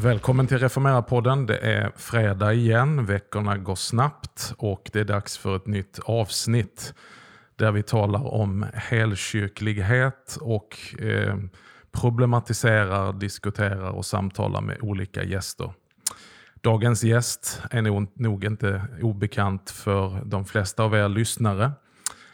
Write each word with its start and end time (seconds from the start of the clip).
Välkommen 0.00 0.46
till 0.46 0.58
Reformera-podden. 0.58 1.46
Det 1.46 1.58
är 1.58 1.92
fredag 1.96 2.52
igen, 2.52 3.06
veckorna 3.06 3.56
går 3.58 3.74
snabbt 3.74 4.54
och 4.58 4.90
det 4.92 5.00
är 5.00 5.04
dags 5.04 5.38
för 5.38 5.56
ett 5.56 5.66
nytt 5.66 5.98
avsnitt 6.04 6.94
där 7.56 7.72
vi 7.72 7.82
talar 7.82 8.34
om 8.34 8.66
helkyrklighet 8.74 10.38
och 10.40 10.76
eh, 10.98 11.36
problematiserar, 11.92 13.12
diskuterar 13.12 13.90
och 13.90 14.06
samtalar 14.06 14.60
med 14.60 14.78
olika 14.80 15.24
gäster. 15.24 15.72
Dagens 16.60 17.04
gäst 17.04 17.62
är 17.70 17.82
nog, 17.82 18.12
nog 18.14 18.44
inte 18.44 18.82
obekant 19.02 19.70
för 19.70 20.24
de 20.24 20.44
flesta 20.44 20.82
av 20.82 20.94
er 20.94 21.08
lyssnare. 21.08 21.72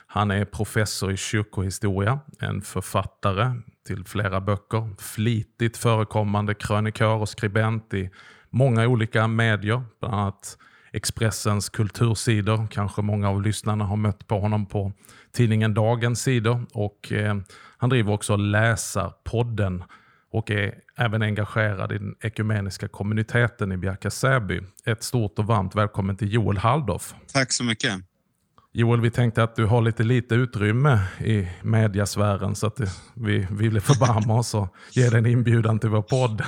Han 0.07 0.31
är 0.31 0.45
professor 0.45 1.13
i 1.13 1.17
kyrkohistoria, 1.17 2.19
en 2.41 2.63
författare 2.63 3.55
till 3.87 4.05
flera 4.05 4.41
böcker, 4.41 4.91
flitigt 4.99 5.77
förekommande 5.77 6.55
krönikör 6.55 7.15
och 7.17 7.29
skribent 7.29 7.95
i 7.95 8.11
många 8.51 8.87
olika 8.87 9.29
medier, 9.29 9.83
bland 10.01 10.15
annat 10.15 10.59
Expressens 10.95 11.69
kultursidor. 11.69 12.67
Kanske 12.71 13.03
många 13.03 13.29
av 13.29 13.43
lyssnarna 13.43 13.85
har 13.85 13.97
mött 13.97 14.27
på 14.27 14.39
honom 14.39 14.67
på 14.67 14.93
tidningen 15.35 15.75
Dagens 15.75 16.23
sidor. 16.23 16.67
Och, 16.73 17.13
eh, 17.13 17.37
han 17.77 17.91
driver 17.91 18.13
också 18.13 18.37
Läsarpodden 18.37 19.85
och 20.31 20.51
är 20.51 20.75
även 20.97 21.23
engagerad 21.23 21.93
i 21.93 21.99
den 21.99 22.15
ekumeniska 22.21 22.89
kommuniteten 22.89 23.73
i 23.73 23.77
Bjärka 23.77 24.11
Säby. 24.11 24.61
Ett 24.87 25.03
stort 25.03 25.39
och 25.39 25.47
varmt 25.47 25.75
välkommen 25.75 26.17
till 26.17 26.33
Joel 26.33 26.59
Halldorf. 26.59 27.15
Tack 27.33 27.53
så 27.53 27.65
mycket. 27.65 27.93
Joel, 28.73 29.01
vi 29.01 29.11
tänkte 29.11 29.43
att 29.43 29.57
du 29.57 29.65
har 29.65 29.83
lite 29.83 30.03
lite 30.03 30.35
utrymme 30.35 31.01
i 31.21 31.49
mediasfären 31.63 32.55
så 32.55 32.67
att 32.67 32.81
vi 33.15 33.47
ville 33.51 33.81
förbarma 33.81 34.35
oss 34.35 34.55
och 34.55 34.77
ge 34.91 35.11
dig 35.11 35.19
en 35.19 35.27
inbjudan 35.27 35.79
till 35.79 35.91
vår 35.91 36.03
podd. 36.03 36.43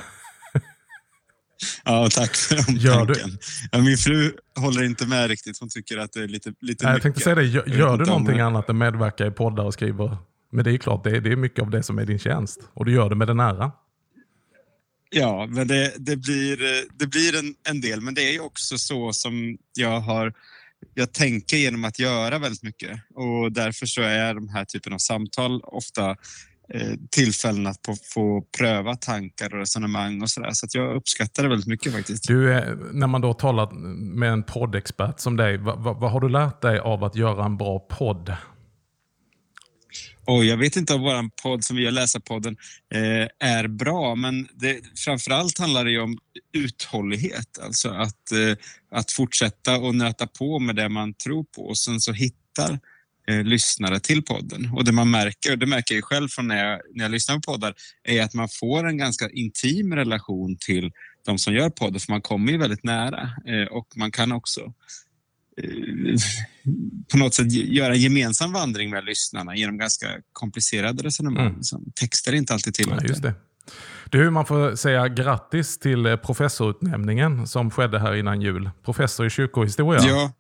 Ja, 1.85 2.09
tack 2.11 2.37
för 2.37 2.55
den 2.67 2.77
gör 2.77 3.07
tanken. 3.07 3.31
Du... 3.31 3.39
Ja, 3.73 3.79
min 3.79 3.97
fru 3.97 4.33
håller 4.57 4.83
inte 4.85 5.07
med 5.07 5.29
riktigt. 5.29 5.59
Hon 5.61 5.69
tycker 5.69 5.99
att 5.99 6.13
det 6.13 6.23
är 6.23 6.29
lite, 6.29 6.53
lite 6.61 6.85
Nej, 6.85 6.95
Jag 6.95 7.03
tänkte 7.03 7.21
säga 7.21 7.35
det. 7.35 7.43
Gör, 7.43 7.67
gör 7.67 7.97
du 7.97 8.05
någonting 8.05 8.43
om... 8.43 8.47
annat 8.47 8.69
än 8.69 8.79
medverka 8.79 9.27
i 9.27 9.31
poddar 9.31 9.65
och 9.65 9.75
skriver? 9.75 10.17
Men 10.53 10.65
det 10.65 10.73
är 10.73 10.79
klart, 10.79 11.05
det 11.05 11.11
är, 11.11 11.21
det 11.21 11.33
är 11.33 11.37
mycket 11.37 11.63
av 11.63 11.71
det 11.71 11.83
som 11.83 11.99
är 11.99 12.05
din 12.05 12.19
tjänst. 12.19 12.61
Och 12.75 12.85
du 12.85 12.93
gör 12.93 13.09
det 13.09 13.17
med 13.17 13.29
den 13.29 13.41
ära. 13.41 13.73
Ja, 15.11 15.47
men 15.51 15.69
det, 15.69 15.93
det 15.99 16.17
blir, 16.17 16.59
det 16.99 17.07
blir 17.07 17.39
en, 17.39 17.55
en 17.69 17.81
del. 17.81 18.01
Men 18.01 18.15
det 18.15 18.37
är 18.37 18.45
också 18.45 18.79
så 18.79 19.13
som 19.13 19.59
jag 19.75 20.01
har 20.01 20.33
jag 20.95 21.13
tänker 21.13 21.57
genom 21.57 21.85
att 21.85 21.99
göra 21.99 22.39
väldigt 22.39 22.63
mycket 22.63 23.01
och 23.15 23.53
därför 23.53 23.87
så 23.87 24.03
är 24.03 24.35
de 24.35 24.49
här 24.49 24.65
typen 24.65 24.93
av 24.93 24.99
samtal 24.99 25.61
ofta 25.65 26.11
eh, 26.11 26.17
tillfällen 27.11 27.67
att 27.67 27.81
få, 28.15 28.43
pröva 28.59 28.97
tankar 28.97 29.55
och 29.55 29.61
resonemang 29.61 30.23
och 30.23 30.31
sådär. 30.31 30.51
Så 30.53 30.67
att 30.67 30.75
jag 30.75 30.97
uppskattar 30.97 31.43
det 31.43 31.49
väldigt 31.49 31.67
mycket 31.67 31.93
faktiskt. 31.93 32.29
Du, 32.29 32.55
när 32.93 33.07
man 33.07 33.21
då 33.21 33.35
talar 33.35 33.71
med 34.17 34.33
en 34.33 34.43
poddexpert 34.43 35.21
som 35.21 35.37
dig, 35.37 35.57
vad, 35.57 35.79
vad, 35.79 36.01
vad 36.01 36.13
har 36.13 36.21
du 36.21 36.29
lärt 36.29 36.63
dig 36.63 36.79
av 36.79 37.05
att 37.05 37.17
göra 37.17 37.45
en 37.45 37.57
bra 37.57 37.79
podd? 37.79 38.37
Och 40.27 40.45
jag 40.45 40.57
vet 40.57 40.77
inte 40.77 40.95
om 40.95 41.01
vår 41.01 41.31
podd 41.43 41.65
som 41.65 41.77
vi 41.77 41.83
gör, 41.83 41.91
Läsarpodden, 41.91 42.57
eh, 42.95 43.49
är 43.49 43.69
bra, 43.69 44.15
men 44.15 44.49
det, 44.55 44.81
framförallt 45.05 45.59
handlar 45.59 45.85
det 45.85 45.99
om 45.99 46.19
uthållighet. 46.53 47.59
Alltså 47.63 47.89
att, 47.89 48.33
eh, 48.33 48.57
att 48.91 49.13
fortsätta 49.13 49.79
och 49.79 49.95
nöta 49.95 50.27
på 50.27 50.59
med 50.59 50.77
det 50.77 50.89
man 50.89 51.15
tror 51.15 51.45
på 51.45 51.63
och 51.63 51.79
sen 51.79 52.01
så 52.01 52.13
hittar 52.13 52.79
eh, 53.27 53.45
lyssnare 53.45 54.01
till 54.01 54.23
podden. 54.23 54.71
Och 54.75 54.85
det 54.85 54.93
man 54.93 55.11
märker, 55.11 55.53
och 55.53 55.59
det 55.59 55.67
märker 55.67 55.95
jag 55.95 56.05
själv 56.05 56.29
från 56.29 56.49
när 56.49 56.71
jag, 56.71 56.81
när 56.95 57.05
jag 57.05 57.11
lyssnar 57.11 57.35
på 57.35 57.41
poddar, 57.41 57.75
är 58.05 58.23
att 58.23 58.35
man 58.35 58.49
får 58.49 58.89
en 58.89 58.97
ganska 58.97 59.31
intim 59.31 59.95
relation 59.95 60.57
till 60.61 60.93
de 61.27 61.39
som 61.39 61.55
gör 61.55 61.71
podden, 61.71 62.01
för 62.01 62.13
man 62.13 62.23
kommer 62.23 62.53
ju 62.53 62.59
väldigt 62.59 62.85
nära 62.85 63.31
eh, 63.47 63.67
och 63.71 63.87
man 63.97 64.11
kan 64.11 64.33
också 64.33 64.73
Eh, 65.63 66.17
på 67.13 67.19
något 67.19 67.35
sätt 67.35 67.53
göra 67.53 67.95
en 67.95 68.01
gemensam 68.01 68.53
vandring 68.53 68.91
med 68.91 69.05
lyssnarna 69.05 69.57
genom 69.57 69.79
ganska 69.79 70.07
komplicerade 70.33 71.03
resonemang 71.03 71.47
mm. 71.47 71.63
som 71.63 71.93
texter 71.95 72.35
inte 72.35 72.55
alltid 72.55 72.75
tillåter. 72.75 73.21
Ja. 73.23 73.33
Du, 74.11 74.31
man 74.31 74.47
får 74.47 74.77
säga 74.77 75.09
grattis 75.09 75.79
till 75.79 76.07
eh, 76.07 76.17
professorutnämningen 76.17 77.47
som 77.47 77.71
skedde 77.71 77.99
här 77.99 78.15
innan 78.15 78.41
jul. 78.41 78.71
Professor 78.85 79.27
i 79.27 79.31
kyrkohistoria. 79.31 80.01
Ja. 80.05 80.33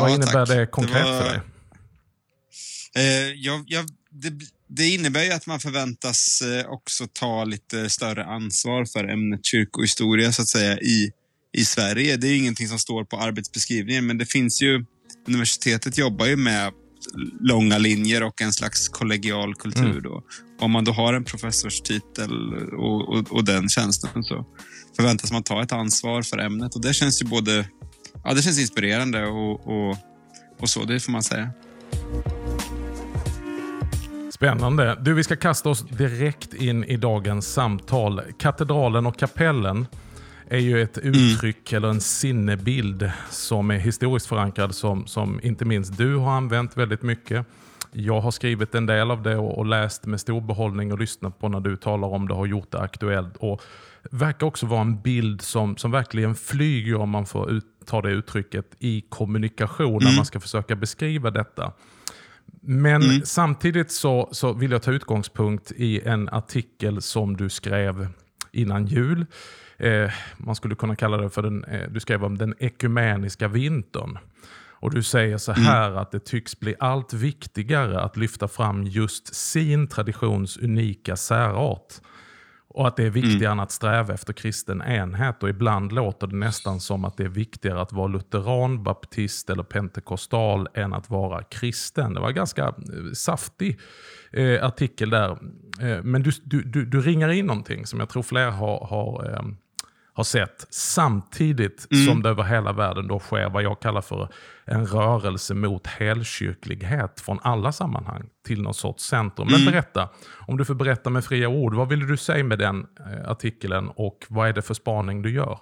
Vad 0.00 0.10
ja, 0.10 0.14
innebär 0.14 0.46
tack. 0.46 0.56
det 0.56 0.66
konkret 0.66 1.04
det 1.04 1.12
var... 1.12 1.22
för 1.22 1.30
dig? 1.30 1.40
Eh, 2.96 3.32
jag, 3.34 3.64
jag, 3.66 3.86
det, 4.10 4.32
det, 4.68 4.88
innebär 4.88 5.24
ju 5.24 5.32
att 5.32 5.46
man 5.46 5.60
förväntas 5.60 6.42
eh, 6.42 6.70
också 6.70 7.06
ta 7.12 7.44
lite 7.44 7.90
större 7.90 8.24
ansvar 8.24 8.84
för 8.84 9.04
ämnet 9.04 9.46
kyrkohistoria 9.46 10.32
så 10.32 10.42
att 10.42 10.48
säga 10.48 10.78
i 10.78 11.12
i 11.54 11.64
Sverige. 11.64 12.16
Det 12.16 12.28
är 12.28 12.36
ingenting 12.36 12.68
som 12.68 12.78
står 12.78 13.04
på 13.04 13.16
arbetsbeskrivningen, 13.16 14.06
men 14.06 14.18
det 14.18 14.26
finns 14.26 14.62
ju... 14.62 14.84
Universitetet 15.28 15.98
jobbar 15.98 16.26
ju 16.26 16.36
med 16.36 16.72
långa 17.40 17.78
linjer 17.78 18.22
och 18.22 18.42
en 18.42 18.52
slags 18.52 18.88
kollegial 18.88 19.54
kultur. 19.54 19.90
Mm. 19.90 20.02
Då. 20.02 20.22
Om 20.60 20.70
man 20.70 20.84
då 20.84 20.92
har 20.92 21.14
en 21.14 21.24
professorstitel 21.24 22.54
och, 22.72 23.08
och, 23.08 23.32
och, 23.32 23.44
den 23.44 23.68
tjänsten 23.68 24.24
så 24.24 24.46
förväntas 24.96 25.32
man 25.32 25.42
ta 25.42 25.62
ett 25.62 25.72
ansvar 25.72 26.22
för 26.22 26.38
ämnet 26.38 26.74
och 26.74 26.82
det 26.82 26.94
känns 26.94 27.22
ju 27.22 27.26
både 27.26 27.68
ja, 28.24 28.34
det 28.34 28.42
känns 28.42 28.60
inspirerande 28.60 29.26
och, 29.26 29.66
och, 29.66 29.96
och 30.60 30.68
så, 30.68 30.84
det 30.84 31.00
får 31.00 31.12
man 31.12 31.22
säga. 31.22 31.50
Spännande. 34.30 34.96
Du, 35.00 35.14
vi 35.14 35.24
ska 35.24 35.36
kasta 35.36 35.68
oss 35.68 35.82
direkt 35.88 36.54
in 36.54 36.84
i 36.84 36.96
dagens 36.96 37.52
samtal. 37.52 38.20
Katedralen 38.38 39.06
och 39.06 39.18
kapellen 39.18 39.86
är 40.48 40.58
ju 40.58 40.82
ett 40.82 40.98
mm. 40.98 41.14
uttryck 41.14 41.72
mm. 41.72 41.76
eller 41.76 41.94
en 41.94 42.00
sinnebild 42.00 43.10
som 43.30 43.70
är 43.70 43.78
historiskt 43.78 44.26
förankrad 44.26 44.74
som, 44.74 45.06
som 45.06 45.40
inte 45.42 45.64
minst 45.64 45.98
du 45.98 46.16
har 46.16 46.32
använt 46.32 46.76
väldigt 46.76 47.02
mycket. 47.02 47.46
Jag 47.92 48.20
har 48.20 48.30
skrivit 48.30 48.74
en 48.74 48.86
del 48.86 49.10
av 49.10 49.22
det 49.22 49.36
och, 49.36 49.58
och 49.58 49.66
läst 49.66 50.06
med 50.06 50.20
stor 50.20 50.40
behållning 50.40 50.92
och 50.92 50.98
lyssnat 50.98 51.38
på 51.38 51.48
när 51.48 51.60
du 51.60 51.76
talar 51.76 52.08
om 52.08 52.28
det 52.28 52.34
och 52.34 52.38
har 52.38 52.46
gjort 52.46 52.70
det 52.70 52.80
aktuellt. 52.80 53.36
Och 53.36 53.62
verkar 54.10 54.46
också 54.46 54.66
vara 54.66 54.80
en 54.80 55.02
bild 55.02 55.42
som, 55.42 55.76
som 55.76 55.90
verkligen 55.90 56.34
flyger, 56.34 56.94
om 56.94 57.10
man 57.10 57.26
får 57.26 57.50
ut, 57.50 57.64
ta 57.86 58.02
det 58.02 58.10
uttrycket, 58.10 58.76
i 58.78 59.04
kommunikation 59.08 60.02
mm. 60.02 60.04
när 60.04 60.16
man 60.16 60.24
ska 60.24 60.40
försöka 60.40 60.76
beskriva 60.76 61.30
detta. 61.30 61.72
Men 62.60 63.02
mm. 63.02 63.22
samtidigt 63.24 63.92
så, 63.92 64.28
så 64.32 64.52
vill 64.52 64.70
jag 64.70 64.82
ta 64.82 64.92
utgångspunkt 64.92 65.72
i 65.76 66.00
en 66.00 66.28
artikel 66.28 67.02
som 67.02 67.36
du 67.36 67.48
skrev 67.48 68.08
innan 68.52 68.86
jul 68.86 69.26
eh, 69.78 70.10
man 70.36 70.54
skulle 70.54 70.74
kunna 70.74 70.96
kalla 70.96 71.16
det 71.16 71.30
för 71.30 71.42
den, 71.42 71.64
eh, 71.64 71.90
du 71.90 72.00
skrev 72.00 72.24
om 72.24 72.38
den 72.38 72.54
ekumeniska 72.58 73.48
vintern. 73.48 74.18
Och 74.84 74.90
du 74.90 75.02
säger 75.02 75.38
så 75.38 75.52
här 75.52 75.86
mm. 75.86 75.98
att 75.98 76.12
det 76.12 76.24
tycks 76.24 76.60
bli 76.60 76.74
allt 76.80 77.12
viktigare 77.12 78.00
att 78.00 78.16
lyfta 78.16 78.48
fram 78.48 78.84
just 78.84 79.34
sin 79.34 79.88
traditions 79.88 80.56
unika 80.56 81.16
särart. 81.16 81.94
Och 82.74 82.88
att 82.88 82.96
det 82.96 83.04
är 83.04 83.10
viktigare 83.10 83.46
mm. 83.46 83.52
än 83.52 83.60
att 83.60 83.70
sträva 83.70 84.14
efter 84.14 84.32
kristen 84.32 84.82
enhet. 84.82 85.42
Och 85.42 85.48
ibland 85.48 85.92
låter 85.92 86.26
det 86.26 86.36
nästan 86.36 86.80
som 86.80 87.04
att 87.04 87.16
det 87.16 87.24
är 87.24 87.28
viktigare 87.28 87.80
att 87.80 87.92
vara 87.92 88.06
lutheran, 88.06 88.82
baptist 88.82 89.50
eller 89.50 89.62
pentekostal 89.62 90.68
än 90.74 90.92
att 90.92 91.10
vara 91.10 91.42
kristen. 91.42 92.14
Det 92.14 92.20
var 92.20 92.28
en 92.28 92.34
ganska 92.34 92.64
eh, 92.64 92.72
saftig 93.12 93.80
eh, 94.32 94.64
artikel 94.64 95.10
där. 95.10 95.30
Eh, 95.80 96.02
men 96.02 96.22
du, 96.22 96.30
du, 96.44 96.62
du, 96.62 96.84
du 96.84 97.00
ringar 97.00 97.28
in 97.28 97.46
någonting 97.46 97.86
som 97.86 98.00
jag 98.00 98.08
tror 98.08 98.22
fler 98.22 98.50
har, 98.50 98.86
har 98.86 99.30
eh, 99.30 99.42
har 100.14 100.24
sett. 100.24 100.66
Samtidigt 100.70 101.86
mm. 101.92 102.06
som 102.06 102.22
det 102.22 102.28
över 102.28 102.42
hela 102.42 102.72
världen 102.72 103.08
då 103.08 103.18
sker 103.18 103.50
vad 103.50 103.62
jag 103.62 103.80
kallar 103.80 104.00
för 104.00 104.28
en 104.64 104.86
rörelse 104.86 105.54
mot 105.54 105.86
helkyrklighet 105.86 107.20
från 107.20 107.38
alla 107.42 107.72
sammanhang 107.72 108.22
till 108.46 108.62
någon 108.62 108.74
sorts 108.74 109.04
centrum. 109.04 109.48
Mm. 109.48 109.64
Men 109.64 109.72
berätta, 109.72 110.08
om 110.46 110.56
du 110.56 110.64
får 110.64 110.74
berätta 110.74 111.10
med 111.10 111.24
fria 111.24 111.48
ord, 111.48 111.74
vad 111.74 111.88
ville 111.88 112.06
du 112.06 112.16
säga 112.16 112.44
med 112.44 112.58
den 112.58 112.86
eh, 113.00 113.30
artikeln 113.30 113.88
och 113.88 114.26
vad 114.28 114.48
är 114.48 114.52
det 114.52 114.62
för 114.62 114.74
spaning 114.74 115.22
du 115.22 115.30
gör? 115.30 115.58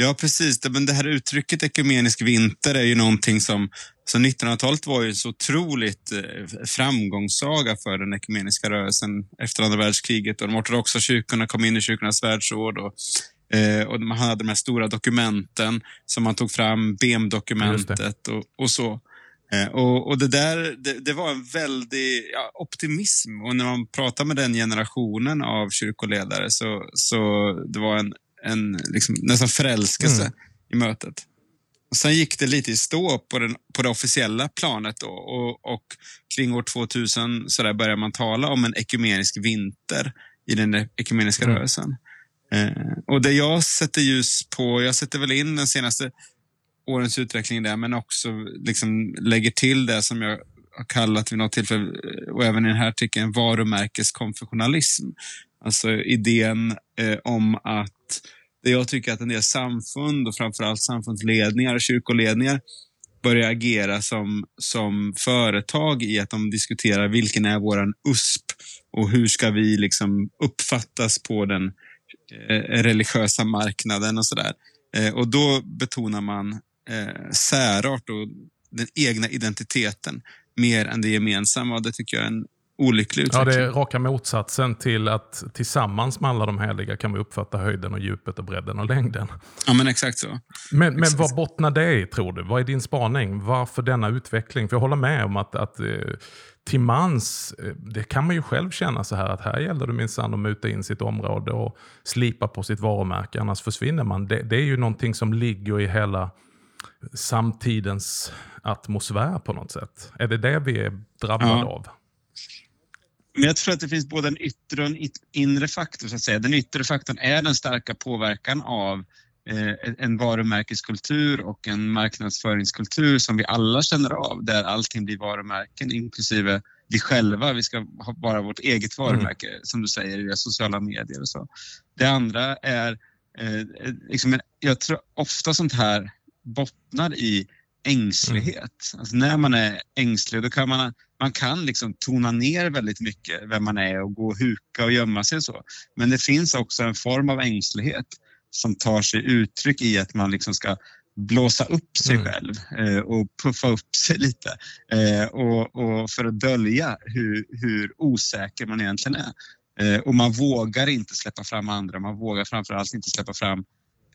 Ja, 0.00 0.14
precis. 0.20 0.58
Men 0.70 0.86
det 0.86 0.92
här 0.92 1.06
uttrycket 1.06 1.62
ekumenisk 1.62 2.22
vinter 2.22 2.74
är 2.74 2.82
ju 2.82 2.94
någonting 2.94 3.40
som... 3.40 3.68
Så 4.04 4.18
1900-talet 4.18 4.86
var 4.86 5.02
ju 5.02 5.14
så 5.14 5.28
otroligt 5.28 6.12
eh, 6.12 6.66
framgångssaga 6.66 7.76
för 7.82 7.98
den 7.98 8.14
ekumeniska 8.14 8.70
rörelsen 8.70 9.10
efter 9.42 9.62
andra 9.62 9.78
världskriget. 9.78 10.40
Och 10.40 10.48
de 10.48 10.56
ortodoxa 10.56 11.00
kyrkorna 11.00 11.46
kom 11.46 11.64
in 11.64 11.76
i 11.76 11.80
kyrkornas 11.80 12.22
världsråd. 12.22 12.78
Och, 12.78 12.94
eh, 13.58 13.86
och 13.86 14.00
man 14.00 14.18
hade 14.18 14.34
de 14.34 14.48
här 14.48 14.54
stora 14.54 14.88
dokumenten 14.88 15.80
som 16.06 16.24
man 16.24 16.34
tog 16.34 16.50
fram, 16.50 16.96
BEM-dokumentet 16.96 18.28
och, 18.28 18.44
och, 18.58 18.70
så. 18.70 19.00
Eh, 19.52 19.68
och, 19.68 20.08
och, 20.08 20.18
det 20.18 20.28
där, 20.28 20.76
det, 20.78 21.04
det, 21.04 21.12
var 21.12 21.30
en 21.30 21.44
väldig 21.44 22.30
ja, 22.32 22.50
optimism. 22.54 23.40
Och 23.40 23.56
när 23.56 23.64
man 23.64 23.86
pratar 23.86 24.24
med 24.24 24.36
den 24.36 24.54
generationen 24.54 25.42
av 25.42 25.70
kyrkoledare 25.70 26.50
så, 26.50 26.90
så 26.94 27.18
det 27.72 27.78
var 27.78 27.98
en, 27.98 28.12
en 28.48 28.78
liksom, 28.88 29.14
nästan 29.22 29.48
förälskelse 29.48 30.22
mm. 30.22 30.32
i 30.72 30.76
mötet. 30.76 31.24
Och 31.90 31.96
sen 31.96 32.14
gick 32.14 32.38
det 32.38 32.46
lite 32.46 32.70
i 32.70 32.76
stå 32.76 33.18
på, 33.18 33.38
den, 33.38 33.56
på 33.74 33.82
det 33.82 33.88
officiella 33.88 34.48
planet 34.48 34.96
då, 35.00 35.06
och, 35.06 35.72
och 35.74 35.84
kring 36.36 36.54
år 36.54 36.62
2000 36.62 37.50
så 37.50 37.62
där 37.62 37.74
började 37.74 37.96
man 37.96 38.12
tala 38.12 38.48
om 38.48 38.64
en 38.64 38.74
ekumenisk 38.76 39.36
vinter 39.36 40.12
i 40.46 40.54
den 40.54 40.88
ekumeniska 40.96 41.44
mm. 41.44 41.56
rörelsen. 41.56 41.96
Eh, 42.52 42.72
och 43.06 43.22
det 43.22 43.32
jag 43.32 43.64
sätter 43.64 44.00
ljus 44.00 44.48
på, 44.56 44.82
jag 44.82 44.94
sätter 44.94 45.18
väl 45.18 45.32
in 45.32 45.56
den 45.56 45.66
senaste 45.66 46.10
årens 46.86 47.18
utveckling 47.18 47.62
där, 47.62 47.76
men 47.76 47.94
också 47.94 48.30
liksom 48.60 49.14
lägger 49.20 49.50
till 49.50 49.86
det 49.86 50.02
som 50.02 50.22
jag 50.22 50.38
har 50.76 50.84
kallat 50.84 51.32
vid 51.32 51.38
något 51.38 51.52
tillfälle, 51.52 51.92
och 52.32 52.44
även 52.44 52.64
i 52.64 52.68
den 52.68 52.76
här 52.76 52.88
artikeln, 52.88 53.32
varumärkeskonfessionalism. 53.32 55.06
Alltså 55.64 55.90
idén 55.90 56.76
eh, 56.98 57.18
om 57.24 57.54
att 57.54 58.20
där 58.68 58.78
jag 58.78 58.88
tycker 58.88 59.12
att 59.12 59.20
en 59.20 59.28
del 59.28 59.42
samfund 59.42 60.28
och 60.28 60.36
framförallt 60.36 60.82
samfundsledningar 60.82 61.74
och 61.74 61.80
kyrkoledningar 61.80 62.60
börjar 63.22 63.50
agera 63.50 64.02
som, 64.02 64.44
som 64.56 65.14
företag 65.16 66.02
i 66.02 66.20
att 66.20 66.30
de 66.30 66.50
diskuterar 66.50 67.08
vilken 67.08 67.44
är 67.44 67.58
våran 67.58 67.94
USP 68.08 68.44
och 68.92 69.10
hur 69.10 69.26
ska 69.26 69.50
vi 69.50 69.76
liksom 69.76 70.30
uppfattas 70.44 71.22
på 71.22 71.44
den 71.44 71.66
eh, 72.48 72.82
religiösa 72.82 73.44
marknaden 73.44 74.18
och 74.18 74.26
sådär. 74.26 74.52
Eh, 74.96 75.14
och 75.14 75.28
då 75.28 75.60
betonar 75.64 76.20
man 76.20 76.52
eh, 76.90 77.30
särart 77.32 78.10
och 78.10 78.28
den 78.70 78.86
egna 78.94 79.28
identiteten 79.28 80.22
mer 80.56 80.86
än 80.86 81.00
det 81.00 81.08
gemensamma 81.08 81.74
och 81.74 81.82
det 81.82 81.92
tycker 81.92 82.16
jag 82.16 82.24
är 82.24 82.30
en 82.30 82.44
olycklig 82.78 83.22
utveckling. 83.22 83.54
Ja, 83.54 83.60
det 83.60 83.64
är 83.64 83.72
raka 83.72 83.98
motsatsen 83.98 84.74
till 84.74 85.08
att 85.08 85.44
tillsammans 85.52 86.20
med 86.20 86.30
alla 86.30 86.46
de 86.46 86.58
heliga 86.58 86.96
kan 86.96 87.12
vi 87.12 87.18
uppfatta 87.18 87.58
höjden 87.58 87.92
och 87.92 88.00
djupet 88.00 88.38
och 88.38 88.44
bredden 88.44 88.78
och 88.78 88.86
längden. 88.86 89.28
Ja, 89.66 89.74
men 89.74 89.88
exakt 89.88 90.18
så. 90.18 90.38
Men, 90.72 90.94
men 90.94 91.08
vad 91.16 91.34
bottnar 91.36 91.70
det 91.70 91.94
i, 91.94 92.06
tror 92.06 92.32
du? 92.32 92.42
Vad 92.42 92.60
är 92.60 92.64
din 92.64 92.80
spaning? 92.80 93.44
Varför 93.44 93.82
denna 93.82 94.08
utveckling? 94.08 94.68
För 94.68 94.76
jag 94.76 94.80
håller 94.80 94.96
med 94.96 95.24
om 95.24 95.36
att, 95.36 95.54
att 95.54 95.80
eh, 95.80 95.86
till 96.66 96.80
mans, 96.80 97.54
eh, 97.58 97.72
det 97.76 98.04
kan 98.04 98.26
man 98.26 98.36
ju 98.36 98.42
själv 98.42 98.70
känna 98.70 99.04
så 99.04 99.16
här 99.16 99.28
att 99.28 99.40
här 99.40 99.60
gäller 99.60 99.86
det 99.86 99.92
minsann 99.92 100.34
att 100.34 100.40
muta 100.40 100.68
in 100.68 100.84
sitt 100.84 101.02
område 101.02 101.52
och 101.52 101.76
slipa 102.04 102.48
på 102.48 102.62
sitt 102.62 102.80
varumärke, 102.80 103.40
annars 103.40 103.62
försvinner 103.62 104.04
man. 104.04 104.26
Det, 104.26 104.42
det 104.42 104.56
är 104.56 104.64
ju 104.64 104.76
någonting 104.76 105.14
som 105.14 105.32
ligger 105.32 105.80
i 105.80 105.86
hela 105.86 106.30
samtidens 107.14 108.32
atmosfär 108.62 109.38
på 109.38 109.52
något 109.52 109.70
sätt. 109.70 110.12
Är 110.18 110.28
det 110.28 110.36
det 110.36 110.58
vi 110.58 110.78
är 110.78 111.00
drabbade 111.22 111.50
ja. 111.50 111.64
av? 111.64 111.86
Men 113.38 113.46
jag 113.46 113.56
tror 113.56 113.74
att 113.74 113.80
det 113.80 113.88
finns 113.88 114.08
både 114.08 114.28
en 114.28 114.42
yttre 114.42 114.82
och 114.82 114.88
en 114.88 115.08
inre 115.32 115.68
faktor. 115.68 116.08
Så 116.08 116.14
att 116.14 116.22
säga. 116.22 116.38
Den 116.38 116.54
yttre 116.54 116.84
faktorn 116.84 117.18
är 117.18 117.42
den 117.42 117.54
starka 117.54 117.94
påverkan 117.94 118.62
av 118.62 119.04
eh, 119.50 119.94
en 119.98 120.16
varumärkeskultur 120.16 121.40
och 121.40 121.68
en 121.68 121.90
marknadsföringskultur 121.90 123.18
som 123.18 123.36
vi 123.36 123.44
alla 123.44 123.82
känner 123.82 124.10
av, 124.10 124.44
där 124.44 124.64
allting 124.64 125.04
blir 125.04 125.18
varumärken, 125.18 125.92
inklusive 125.92 126.62
vi 126.88 127.00
själva. 127.00 127.52
Vi 127.52 127.62
ska 127.62 127.86
ha 127.98 128.12
bara 128.12 128.42
vårt 128.42 128.58
eget 128.58 128.98
mm. 128.98 129.06
varumärke, 129.06 129.48
mm. 129.48 129.60
som 129.62 129.82
du 129.82 129.88
säger, 129.88 130.32
i 130.32 130.36
sociala 130.36 130.80
medier 130.80 131.20
och 131.20 131.28
så. 131.28 131.48
Det 131.94 132.06
andra 132.06 132.56
är, 132.56 132.92
eh, 133.38 133.92
liksom, 134.08 134.40
jag 134.60 134.80
tror 134.80 134.98
ofta 135.14 135.54
sånt 135.54 135.72
här 135.72 136.10
bottnar 136.42 137.14
i 137.14 137.46
ängslighet. 137.84 138.92
Mm. 138.92 139.00
Alltså 139.00 139.16
när 139.16 139.36
man 139.36 139.54
är 139.54 139.82
ängslig 139.94 140.42
då 140.42 140.50
kan 140.50 140.68
man, 140.68 140.94
man 141.20 141.32
kan 141.32 141.66
liksom 141.66 141.94
tona 141.98 142.32
ner 142.32 142.70
väldigt 142.70 143.00
mycket 143.00 143.40
vem 143.50 143.64
man 143.64 143.78
är 143.78 144.02
och 144.02 144.14
gå 144.14 144.26
och 144.26 144.38
huka 144.38 144.84
och 144.84 144.92
gömma 144.92 145.24
sig 145.24 145.36
och 145.36 145.44
så. 145.44 145.62
Men 145.96 146.10
det 146.10 146.22
finns 146.22 146.54
också 146.54 146.82
en 146.82 146.94
form 146.94 147.28
av 147.28 147.40
ängslighet 147.40 148.06
som 148.50 148.74
tar 148.74 149.02
sig 149.02 149.24
uttryck 149.24 149.82
i 149.82 149.98
att 149.98 150.14
man 150.14 150.30
liksom 150.30 150.54
ska 150.54 150.76
blåsa 151.16 151.64
upp 151.64 151.96
sig 151.96 152.16
mm. 152.16 152.26
själv 152.26 152.54
eh, 152.78 152.98
och 152.98 153.26
puffa 153.42 153.68
upp 153.68 153.96
sig 153.96 154.18
lite 154.18 154.58
eh, 154.92 155.28
och, 155.28 155.76
och, 155.76 156.10
för 156.10 156.24
att 156.24 156.40
dölja 156.40 156.96
hur, 157.00 157.44
hur 157.48 157.92
osäker 157.96 158.66
man 158.66 158.80
egentligen 158.80 159.16
är. 159.16 159.32
Eh, 159.80 160.00
och 160.00 160.14
man 160.14 160.32
vågar 160.32 160.86
inte 160.86 161.14
släppa 161.14 161.44
fram 161.44 161.68
andra, 161.68 162.00
man 162.00 162.16
vågar 162.16 162.44
framförallt 162.44 162.94
inte 162.94 163.10
släppa 163.10 163.34
fram 163.34 163.64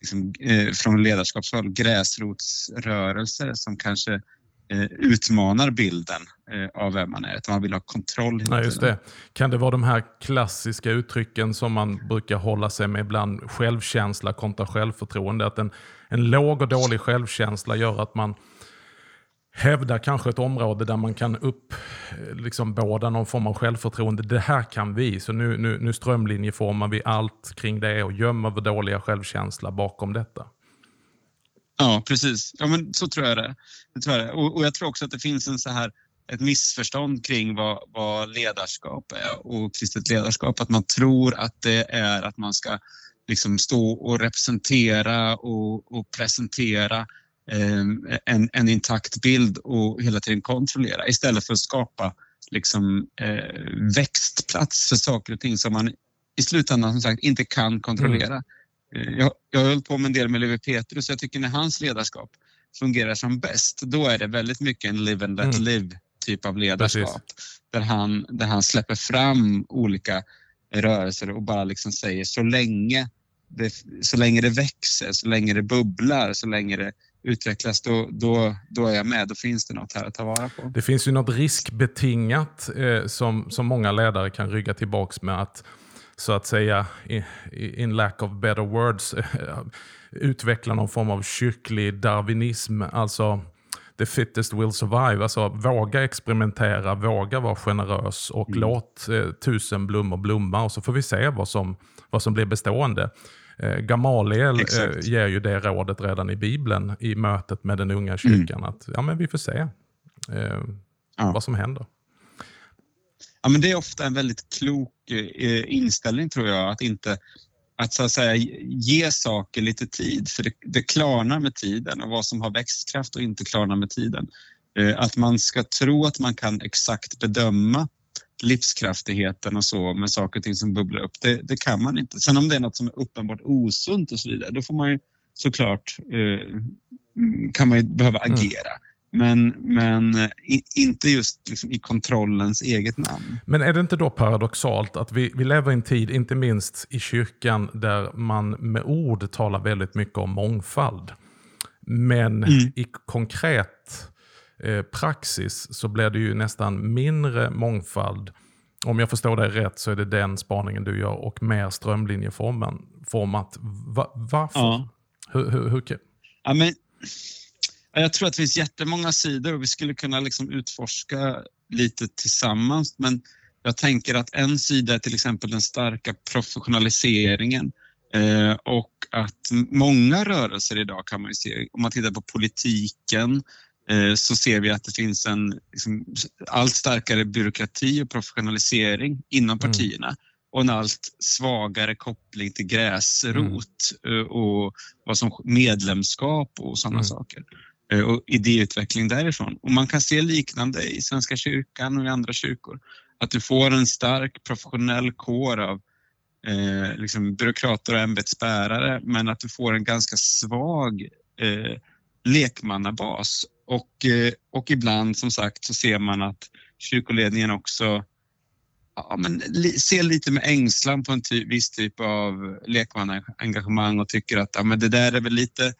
liksom, 0.00 0.32
eh, 0.40 0.72
från 0.72 1.02
ledarskapshåll 1.02 1.72
gräsrotsrörelser 1.72 3.54
som 3.54 3.76
kanske 3.76 4.20
utmanar 4.98 5.70
bilden 5.70 6.20
eh, 6.52 6.82
av 6.82 6.92
vem 6.92 7.10
man 7.10 7.24
är. 7.24 7.36
Utan 7.36 7.52
man 7.54 7.62
vill 7.62 7.72
ha 7.72 7.80
kontroll. 7.80 8.42
Ja, 8.50 8.62
just 8.62 8.80
det. 8.80 8.98
Kan 9.32 9.50
det 9.50 9.56
vara 9.56 9.70
de 9.70 9.82
här 9.82 10.02
klassiska 10.20 10.90
uttrycken 10.90 11.54
som 11.54 11.72
man 11.72 12.00
brukar 12.08 12.36
hålla 12.36 12.70
sig 12.70 12.88
med 12.88 13.00
ibland? 13.00 13.50
Självkänsla 13.50 14.32
kontra 14.32 14.66
självförtroende. 14.66 15.46
Att 15.46 15.58
en, 15.58 15.70
en 16.08 16.30
låg 16.30 16.62
och 16.62 16.68
dålig 16.68 17.00
självkänsla 17.00 17.76
gör 17.76 18.02
att 18.02 18.14
man 18.14 18.34
hävda 19.54 19.98
kanske 19.98 20.30
ett 20.30 20.38
område 20.38 20.84
där 20.84 20.96
man 20.96 21.14
kan 21.14 21.36
upp, 21.36 21.74
liksom 22.32 22.74
båda 22.74 23.10
någon 23.10 23.26
form 23.26 23.46
av 23.46 23.54
självförtroende. 23.54 24.22
Det 24.22 24.38
här 24.38 24.62
kan 24.62 24.94
vi, 24.94 25.20
så 25.20 25.32
nu, 25.32 25.56
nu, 25.58 25.78
nu 25.78 25.92
strömlinjeformar 25.92 26.88
vi 26.88 27.02
allt 27.04 27.52
kring 27.56 27.80
det 27.80 28.02
och 28.02 28.12
gömmer 28.12 28.50
vår 28.50 28.60
dåliga 28.60 29.00
självkänsla 29.00 29.70
bakom 29.70 30.12
detta. 30.12 30.46
Ja, 31.76 32.02
precis. 32.06 32.52
Ja, 32.58 32.66
men 32.66 32.94
så 32.94 33.08
tror 33.08 33.26
jag 33.26 33.36
det, 33.36 33.54
det, 33.94 34.00
tror 34.00 34.16
jag 34.16 34.26
det. 34.26 34.32
Och, 34.32 34.56
och, 34.56 34.64
jag 34.64 34.74
tror 34.74 34.88
också 34.88 35.04
att 35.04 35.10
det 35.10 35.18
finns 35.18 35.48
en 35.48 35.58
så 35.58 35.70
här, 35.70 35.92
ett 36.32 36.40
missförstånd 36.40 37.24
kring 37.24 37.54
vad, 37.54 37.78
vad 37.88 38.34
ledarskap 38.34 39.12
är 39.12 39.46
och 39.46 39.74
kristet 39.74 40.08
ledarskap. 40.08 40.60
Att 40.60 40.68
man 40.68 40.84
tror 40.84 41.34
att 41.34 41.62
det 41.62 41.90
är 41.90 42.22
att 42.22 42.36
man 42.36 42.54
ska 42.54 42.78
liksom 43.28 43.58
stå 43.58 43.90
och 43.90 44.20
representera 44.20 45.36
och, 45.36 45.92
och 45.92 46.10
presentera 46.10 47.06
eh, 47.50 47.80
en, 48.26 48.50
en 48.52 48.68
intakt 48.68 49.20
bild 49.20 49.58
och 49.58 50.02
hela 50.02 50.20
tiden 50.20 50.42
kontrollera 50.42 51.08
istället 51.08 51.46
för 51.46 51.52
att 51.52 51.58
skapa 51.58 52.14
liksom, 52.50 53.06
eh, 53.20 53.94
växtplats 53.96 54.88
för 54.88 54.96
saker 54.96 55.32
och 55.32 55.40
ting 55.40 55.58
som 55.58 55.72
man 55.72 55.92
i 56.36 56.42
slutändan 56.42 56.92
som 56.92 57.00
sagt 57.00 57.22
inte 57.22 57.44
kan 57.44 57.80
kontrollera. 57.80 58.26
Mm. 58.26 58.42
Jag, 58.94 59.32
jag 59.50 59.60
har 59.60 59.68
hållit 59.68 59.88
på 59.88 59.98
med 59.98 60.06
en 60.06 60.12
del 60.12 60.28
med 60.28 60.40
Levi 60.40 60.58
Petrus 60.58 61.08
jag 61.08 61.18
tycker 61.18 61.38
när 61.38 61.48
hans 61.48 61.80
ledarskap 61.80 62.30
fungerar 62.78 63.14
som 63.14 63.40
bäst, 63.40 63.80
då 63.82 64.06
är 64.06 64.18
det 64.18 64.26
väldigt 64.26 64.60
mycket 64.60 64.90
en 64.90 65.04
live 65.04 65.24
and 65.24 65.36
let 65.36 65.54
mm. 65.54 65.62
live 65.62 65.98
typ 66.26 66.44
av 66.44 66.58
ledarskap. 66.58 67.22
Där 67.72 67.80
han, 67.80 68.26
där 68.28 68.46
han 68.46 68.62
släpper 68.62 68.94
fram 68.94 69.66
olika 69.68 70.22
rörelser 70.74 71.30
och 71.30 71.42
bara 71.42 71.64
liksom 71.64 71.92
säger 71.92 72.24
så 72.24 72.42
länge 72.42 73.08
det, 73.48 73.74
så 74.00 74.16
länge 74.16 74.40
det 74.40 74.50
växer, 74.50 75.12
så 75.12 75.28
länge 75.28 75.54
det 75.54 75.62
bubblar, 75.62 76.32
så 76.32 76.46
länge 76.46 76.76
det 76.76 76.92
utvecklas, 77.22 77.80
då, 77.80 78.08
då, 78.12 78.56
då 78.70 78.86
är 78.86 78.94
jag 78.94 79.06
med. 79.06 79.28
Då 79.28 79.34
finns 79.34 79.66
det 79.66 79.74
något 79.74 79.92
här 79.92 80.04
att 80.04 80.14
ta 80.14 80.24
vara 80.24 80.48
på. 80.48 80.62
Det 80.74 80.82
finns 80.82 81.08
ju 81.08 81.12
något 81.12 81.36
riskbetingat 81.36 82.70
eh, 82.76 83.06
som, 83.06 83.50
som 83.50 83.66
många 83.66 83.92
ledare 83.92 84.30
kan 84.30 84.50
rygga 84.50 84.74
tillbaks 84.74 85.22
med. 85.22 85.42
att 85.42 85.64
så 86.16 86.32
att 86.32 86.46
säga, 86.46 86.86
in 87.52 87.96
lack 87.96 88.22
of 88.22 88.32
better 88.32 88.62
words, 88.62 89.14
utveckla 90.10 90.74
någon 90.74 90.88
form 90.88 91.10
av 91.10 91.22
kyrklig 91.22 91.94
darwinism. 91.94 92.82
Alltså, 92.82 93.40
the 93.98 94.06
fittest 94.06 94.52
will 94.52 94.72
survive. 94.72 95.22
Alltså 95.22 95.48
våga 95.48 96.04
experimentera, 96.04 96.94
våga 96.94 97.40
vara 97.40 97.56
generös 97.56 98.30
och 98.30 98.48
mm. 98.48 98.60
låt 98.60 99.08
eh, 99.08 99.30
tusen 99.30 99.86
blommor 99.86 100.16
blomma 100.16 100.64
och 100.64 100.72
så 100.72 100.82
får 100.82 100.92
vi 100.92 101.02
se 101.02 101.28
vad 101.28 101.48
som, 101.48 101.76
vad 102.10 102.22
som 102.22 102.34
blir 102.34 102.44
bestående. 102.44 103.10
Eh, 103.58 103.76
Gamaliel 103.76 104.60
eh, 104.60 105.00
ger 105.02 105.26
ju 105.26 105.40
det 105.40 105.60
rådet 105.60 106.00
redan 106.00 106.30
i 106.30 106.36
Bibeln 106.36 106.96
i 107.00 107.14
mötet 107.14 107.64
med 107.64 107.78
den 107.78 107.90
unga 107.90 108.16
kyrkan. 108.16 108.58
Mm. 108.58 108.70
Att 108.70 108.88
ja, 108.94 109.02
men 109.02 109.18
vi 109.18 109.28
får 109.28 109.38
se 109.38 109.66
eh, 110.32 110.62
ja. 111.16 111.30
vad 111.32 111.44
som 111.44 111.54
händer. 111.54 111.86
Ja, 113.42 113.48
men 113.48 113.60
det 113.60 113.70
är 113.70 113.76
ofta 113.76 114.04
en 114.04 114.14
väldigt 114.14 114.58
klok 114.58 114.93
inställning 115.66 116.28
tror 116.28 116.48
jag. 116.48 116.70
Att 116.70 116.80
inte 116.80 117.18
att 117.76 117.94
så 117.94 118.02
att 118.02 118.12
säga 118.12 118.34
ge 118.64 119.12
saker 119.12 119.62
lite 119.62 119.86
tid, 119.86 120.28
för 120.28 120.42
det, 120.42 120.52
det 120.66 120.82
klarnar 120.82 121.40
med 121.40 121.54
tiden 121.54 122.02
och 122.02 122.10
vad 122.10 122.24
som 122.24 122.40
har 122.40 122.50
växtkraft 122.50 123.16
och 123.16 123.22
inte 123.22 123.44
klarnar 123.44 123.76
med 123.76 123.90
tiden. 123.90 124.28
Eh, 124.78 124.98
att 124.98 125.16
man 125.16 125.38
ska 125.38 125.64
tro 125.64 126.04
att 126.04 126.18
man 126.18 126.34
kan 126.34 126.60
exakt 126.60 127.18
bedöma 127.18 127.88
livskraftigheten 128.42 129.56
och 129.56 129.64
så 129.64 129.94
med 129.94 130.10
saker 130.10 130.40
och 130.40 130.44
ting 130.44 130.54
som 130.54 130.74
bubblar 130.74 131.00
upp. 131.00 131.20
Det, 131.20 131.40
det, 131.42 131.60
kan 131.60 131.82
man 131.82 131.98
inte. 131.98 132.20
Sen 132.20 132.36
om 132.36 132.48
det 132.48 132.56
är 132.56 132.60
något 132.60 132.76
som 132.76 132.86
är 132.86 132.98
uppenbart 132.98 133.40
osunt 133.42 134.12
och 134.12 134.20
så 134.20 134.30
vidare, 134.30 134.50
då 134.50 134.62
får 134.62 134.74
man 134.74 134.90
ju 134.90 134.98
såklart 135.34 135.96
eh, 136.12 136.60
kan 137.52 137.68
man 137.68 137.78
ju 137.78 137.84
behöva 137.84 138.18
mm. 138.18 138.32
agera. 138.32 138.70
Mm. 138.70 138.93
Men, 139.14 139.48
men 139.48 140.14
i, 140.44 140.62
inte 140.76 141.08
just 141.08 141.48
liksom 141.48 141.72
i 141.72 141.78
kontrollens 141.78 142.62
eget 142.62 142.98
namn. 142.98 143.38
Men 143.46 143.62
är 143.62 143.72
det 143.72 143.80
inte 143.80 143.96
då 143.96 144.10
paradoxalt 144.10 144.96
att 144.96 145.12
vi, 145.12 145.32
vi 145.34 145.44
lever 145.44 145.70
i 145.70 145.74
en 145.74 145.82
tid, 145.82 146.10
inte 146.10 146.34
minst 146.34 146.86
i 146.90 147.00
kyrkan, 147.00 147.70
där 147.74 148.12
man 148.14 148.50
med 148.50 148.82
ord 148.82 149.30
talar 149.30 149.58
väldigt 149.58 149.94
mycket 149.94 150.18
om 150.18 150.30
mångfald. 150.30 151.12
Men 151.86 152.44
mm. 152.44 152.72
i 152.76 152.86
konkret 153.06 154.08
eh, 154.62 154.82
praxis 154.82 155.74
så 155.74 155.88
blir 155.88 156.10
det 156.10 156.18
ju 156.18 156.34
nästan 156.34 156.94
mindre 156.94 157.50
mångfald. 157.50 158.30
Om 158.86 158.98
jag 158.98 159.10
förstår 159.10 159.36
dig 159.36 159.48
rätt 159.48 159.78
så 159.78 159.90
är 159.90 159.96
det 159.96 160.04
den 160.04 160.38
spaningen 160.38 160.84
du 160.84 160.98
gör 160.98 161.24
och 161.24 161.42
mer 161.42 161.70
strömlinjeformat. 161.70 163.58
Va, 163.86 164.12
varför? 164.14 164.60
Ja. 164.60 164.88
Hur, 165.28 165.50
hur, 165.50 165.68
hur, 165.68 165.82
ja, 166.44 166.54
men, 166.54 166.72
jag 167.94 168.12
tror 168.12 168.28
att 168.28 168.34
det 168.34 168.42
finns 168.42 168.56
jättemånga 168.56 169.12
sidor 169.12 169.54
och 169.54 169.62
vi 169.62 169.66
skulle 169.66 169.94
kunna 169.94 170.20
liksom 170.20 170.52
utforska 170.52 171.42
lite 171.68 172.08
tillsammans. 172.08 172.94
Men 172.98 173.22
jag 173.62 173.76
tänker 173.76 174.14
att 174.14 174.34
en 174.34 174.58
sida 174.58 174.94
är 174.94 174.98
till 174.98 175.14
exempel 175.14 175.50
den 175.50 175.60
starka 175.60 176.14
professionaliseringen 176.32 177.72
eh, 178.14 178.52
och 178.64 178.92
att 179.10 179.50
många 179.70 180.24
rörelser 180.24 180.78
idag 180.78 181.06
kan 181.06 181.22
man 181.22 181.30
ju 181.30 181.34
se, 181.34 181.68
om 181.72 181.82
man 181.82 181.90
tittar 181.90 182.10
på 182.10 182.20
politiken 182.20 183.42
eh, 183.90 184.14
så 184.14 184.36
ser 184.36 184.60
vi 184.60 184.70
att 184.70 184.84
det 184.84 184.92
finns 184.92 185.26
en 185.26 185.60
liksom, 185.72 186.14
allt 186.46 186.74
starkare 186.74 187.24
byråkrati 187.24 188.02
och 188.02 188.10
professionalisering 188.10 189.22
inom 189.30 189.58
mm. 189.58 189.72
partierna 189.72 190.06
mm. 190.06 190.16
och 190.52 190.60
en 190.60 190.70
allt 190.70 191.08
svagare 191.18 191.94
koppling 191.94 192.52
till 192.52 192.66
gräsrot 192.66 194.00
mm. 194.04 194.20
Eh, 194.20 194.26
och 194.26 194.74
vad 195.04 195.18
som 195.18 195.30
medlemskap 195.44 196.52
och 196.58 196.78
sådana 196.78 196.96
mm. 196.98 197.04
saker. 197.04 197.44
Eh, 197.94 198.00
och 198.00 198.22
idéutveckling 198.26 199.08
därifrån. 199.08 199.58
Och 199.62 199.70
man 199.70 199.86
kan 199.86 200.00
se 200.00 200.22
liknande 200.22 200.82
i 200.82 201.02
Svenska 201.02 201.36
kyrkan 201.36 201.98
och 201.98 202.04
i 202.04 202.08
andra 202.08 202.32
kyrkor. 202.32 202.80
Att 203.18 203.30
du 203.30 203.40
får 203.40 203.70
en 203.70 203.86
stark 203.86 204.44
professionell 204.44 205.12
kår 205.12 205.60
av 205.60 205.80
eh, 206.46 206.96
liksom 206.96 207.34
byråkrater 207.34 207.94
och 207.94 208.00
ämbetsbärare 208.00 209.00
men 209.02 209.28
att 209.28 209.40
du 209.40 209.48
får 209.48 209.74
en 209.74 209.84
ganska 209.84 210.16
svag 210.16 211.08
eh, 211.40 211.80
lekmannabas. 212.24 213.46
Och, 213.66 214.04
eh, 214.04 214.32
och 214.52 214.70
ibland 214.70 215.16
som 215.16 215.30
sagt 215.30 215.64
så 215.64 215.74
ser 215.74 215.98
man 215.98 216.22
att 216.22 216.50
kyrkoledningen 216.78 217.50
också 217.50 218.04
ja, 218.96 219.16
men, 219.18 219.42
li, 219.48 219.70
ser 219.70 220.02
lite 220.02 220.30
med 220.30 220.42
ängslan 220.46 221.02
på 221.02 221.12
en 221.12 221.22
ty 221.22 221.44
viss 221.44 221.70
typ 221.70 222.00
av 222.00 222.58
lekmannaengagemang 222.66 224.00
och 224.00 224.08
tycker 224.08 224.38
att 224.38 224.50
ja, 224.54 224.62
men 224.62 224.78
det 224.78 224.88
där 224.88 225.12
är 225.12 225.20
väl 225.20 225.32
lite 225.32 225.74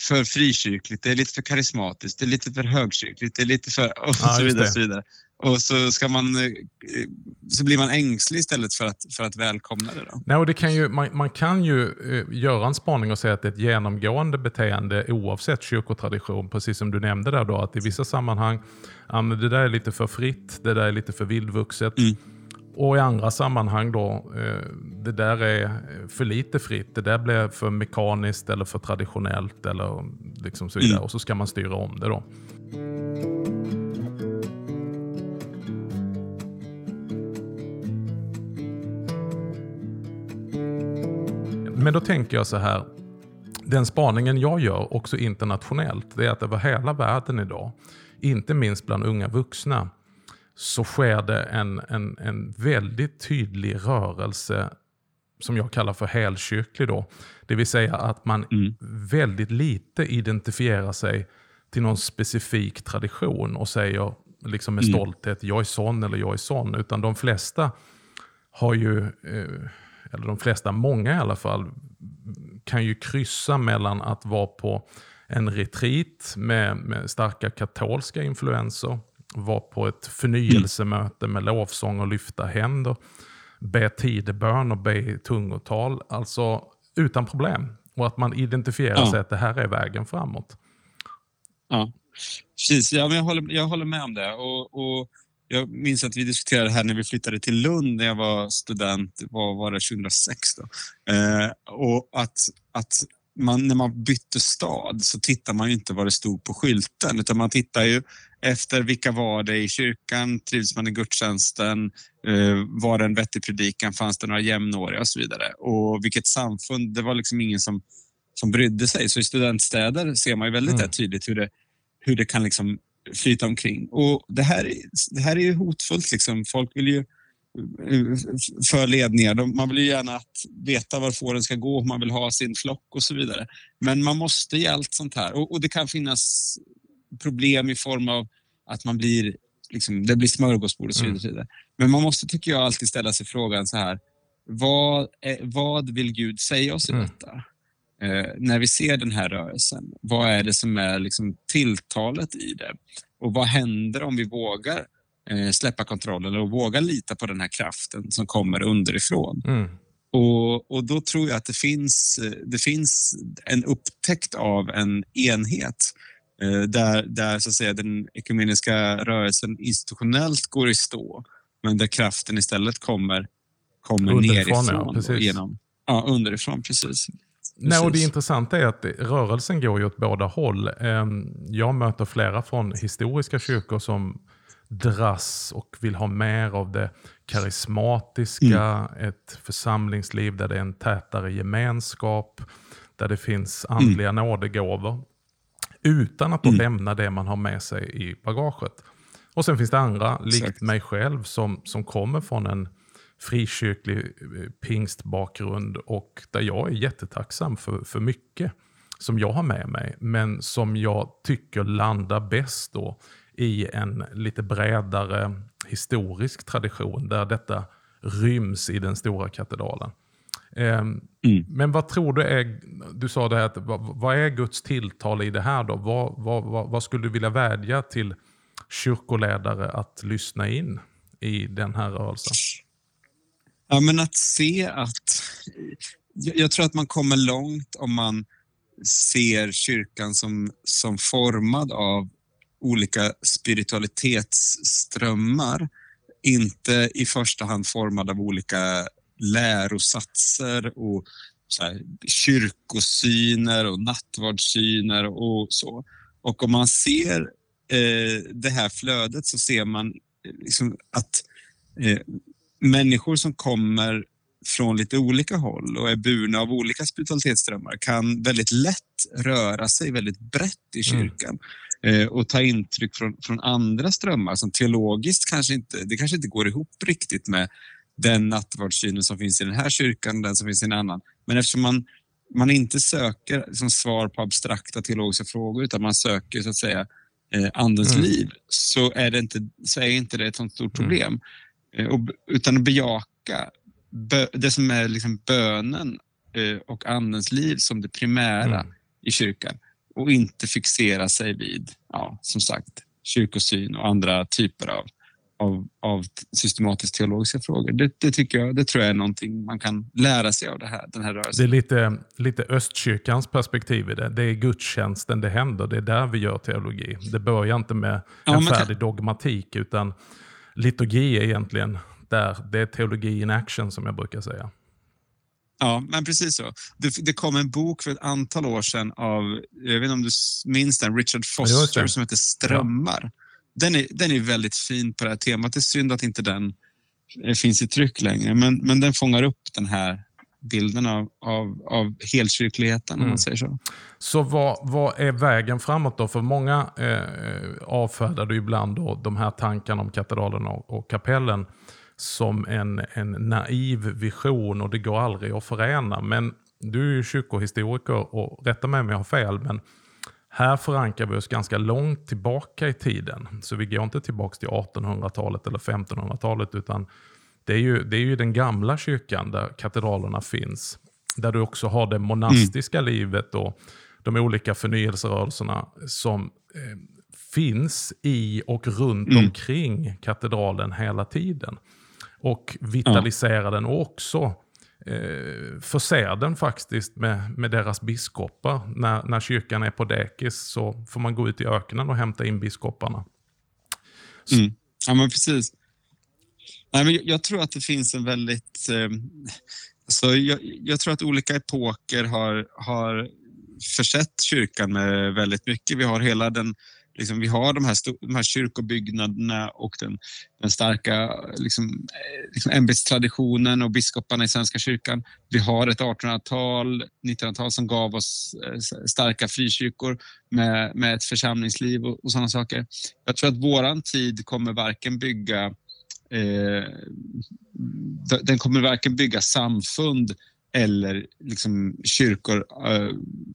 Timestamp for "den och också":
383.50-384.34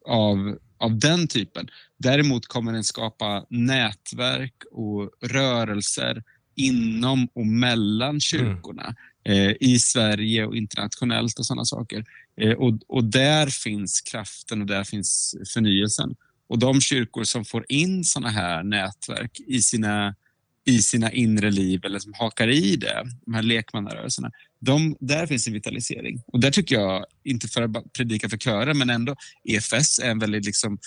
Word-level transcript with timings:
av 0.06 0.58
av 0.78 1.00
den 1.00 1.28
typen. 1.28 1.70
Däremot 1.98 2.48
kommer 2.48 2.74
den 2.74 2.84
skapa 2.84 3.46
nätverk 3.50 4.54
och 4.72 5.12
rörelser 5.22 6.24
inom 6.56 7.28
och 7.34 7.48
mellan 7.48 8.20
kyrkorna 8.20 8.96
mm. 9.26 9.50
eh, 9.50 9.56
i 9.60 9.80
Sverige 9.80 10.46
och 10.46 10.56
internationellt 10.56 11.40
och 11.40 11.46
sådana 11.46 11.66
saker. 11.66 12.06
Eh, 12.42 12.52
och, 12.52 12.80
och 12.88 13.04
där 13.04 13.48
finns 13.48 14.02
kraften 14.02 14.62
och 14.62 14.68
där 14.68 14.84
finns 14.84 15.36
förnyelsen. 15.54 16.16
Och 16.50 16.60
de 16.60 16.82
kyrkor 16.82 17.24
som 17.24 17.46
får 17.46 17.66
in 17.70 18.04
sådana 18.04 18.30
här 18.30 18.64
nätverk 18.64 19.40
i 19.48 19.62
sina, 19.62 20.16
i 20.66 20.80
sina 20.80 21.12
inre 21.12 21.52
liv 21.52 21.86
eller 21.86 22.00
som 22.00 22.14
hakar 22.14 22.48
i 22.48 22.76
det, 22.76 23.04
de 23.26 23.34
här 23.34 23.44
lekmannarörelserna, 23.44 24.32
de, 24.60 24.98
där 25.00 25.28
finns 25.28 25.48
en 25.48 25.54
vitalisering. 25.54 26.22
Och 26.28 26.40
där 26.40 26.52
tycker 26.52 26.76
jag, 26.76 27.06
inte 27.24 27.48
för 27.48 27.62
att 27.62 27.94
predika 27.94 28.30
för 28.30 28.38
kören, 28.38 28.78
men 28.78 28.90
ändå 28.90 29.16
EFS 29.50 30.00
är 30.00 30.10
en 30.10 30.20
väldigt, 30.20 30.46
liksom, 30.46 30.80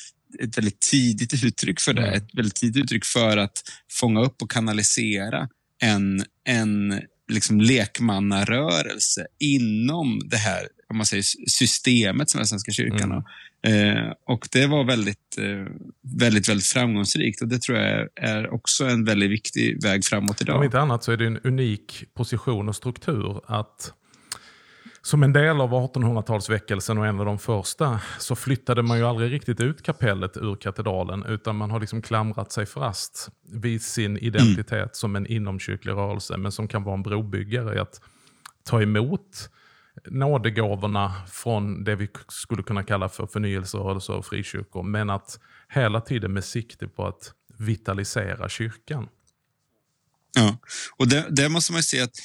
ett 0.43 0.59
väldigt 0.59 0.81
tidigt 0.81 1.45
uttryck 1.45 1.81
för 1.81 1.95
det. 1.95 2.07
Mm. 2.07 2.15
Ett 2.15 2.35
väldigt 2.35 2.55
tidigt 2.55 2.85
uttryck 2.85 3.05
för 3.05 3.37
att 3.37 3.63
fånga 3.91 4.21
upp 4.21 4.43
och 4.43 4.51
kanalisera 4.51 5.49
en, 5.83 6.25
en 6.45 7.01
liksom 7.29 7.61
lekmannarörelse 7.61 9.27
inom 9.39 10.21
det 10.25 10.37
här 10.37 10.69
om 10.91 10.97
man 10.97 11.07
säger, 11.07 11.23
systemet 11.49 12.31
som 12.31 12.41
är 12.41 12.45
Svenska 12.45 12.73
kyrkan. 12.73 13.25
Mm. 13.63 13.99
Eh, 13.99 14.13
och 14.27 14.49
det 14.53 14.67
var 14.67 14.85
väldigt, 14.85 15.39
eh, 15.39 15.67
väldigt, 16.19 16.49
väldigt 16.49 16.67
framgångsrikt 16.67 17.43
och 17.43 17.49
det 17.49 17.63
tror 17.63 17.79
jag 17.79 18.09
är 18.17 18.55
också 18.55 18.85
en 18.85 19.05
väldigt 19.05 19.31
viktig 19.31 19.83
väg 19.83 20.05
framåt 20.05 20.43
idag. 20.43 20.57
Om 20.57 20.65
inte 20.65 20.81
annat 20.81 21.05
så 21.05 21.13
är 21.13 21.17
det 21.17 21.27
en 21.27 21.39
unik 21.39 22.05
position 22.15 22.69
och 22.69 22.77
struktur 22.77 23.41
att 23.47 23.93
som 25.03 25.23
en 25.23 25.33
del 25.33 25.61
av 25.61 25.71
1800-talsväckelsen 25.71 26.99
och 26.99 27.07
en 27.07 27.21
av 27.21 27.27
de 27.27 27.39
första 27.39 28.01
så 28.19 28.37
flyttade 28.37 28.83
man 28.83 28.99
ju 28.99 29.05
aldrig 29.05 29.33
riktigt 29.33 29.61
ut 29.61 29.83
kapellet 29.83 30.37
ur 30.37 30.57
katedralen 30.57 31.25
utan 31.29 31.57
man 31.57 31.71
har 31.71 31.81
liksom 31.81 32.03
klamrat 32.03 32.53
sig 32.53 32.67
fast 32.67 33.29
vid 33.53 33.83
sin 33.83 34.19
identitet 34.19 34.73
mm. 34.73 34.89
som 34.93 35.17
en 35.17 35.27
inomkyrklig 35.27 35.93
rörelse 35.93 36.37
men 36.37 36.53
som 36.53 36.69
kan 36.69 36.83
vara 36.83 36.95
en 36.95 37.03
brobyggare 37.03 37.77
i 37.77 37.79
att 37.79 38.01
ta 38.65 38.83
emot 38.83 39.51
nådegåvorna 40.11 41.27
från 41.33 41.85
det 41.85 41.97
vi 41.97 42.09
skulle 42.29 42.63
kunna 42.63 42.83
kalla 42.83 43.09
för 43.09 43.27
förnyelserörelser 43.27 44.13
och 44.13 44.27
frikyrkor. 44.27 44.83
Men 44.83 45.11
att 45.11 45.39
hela 45.69 46.01
tiden 46.01 46.33
med 46.33 46.45
sikte 46.45 46.89
på 46.89 47.07
att 47.07 47.33
vitalisera 47.59 48.49
kyrkan. 48.49 49.09
Ja, 50.35 50.59
och 50.97 51.09
det 51.09 51.49
måste 51.49 51.73
man 51.73 51.79
ju 51.79 51.83
se 51.83 52.01
att 52.01 52.17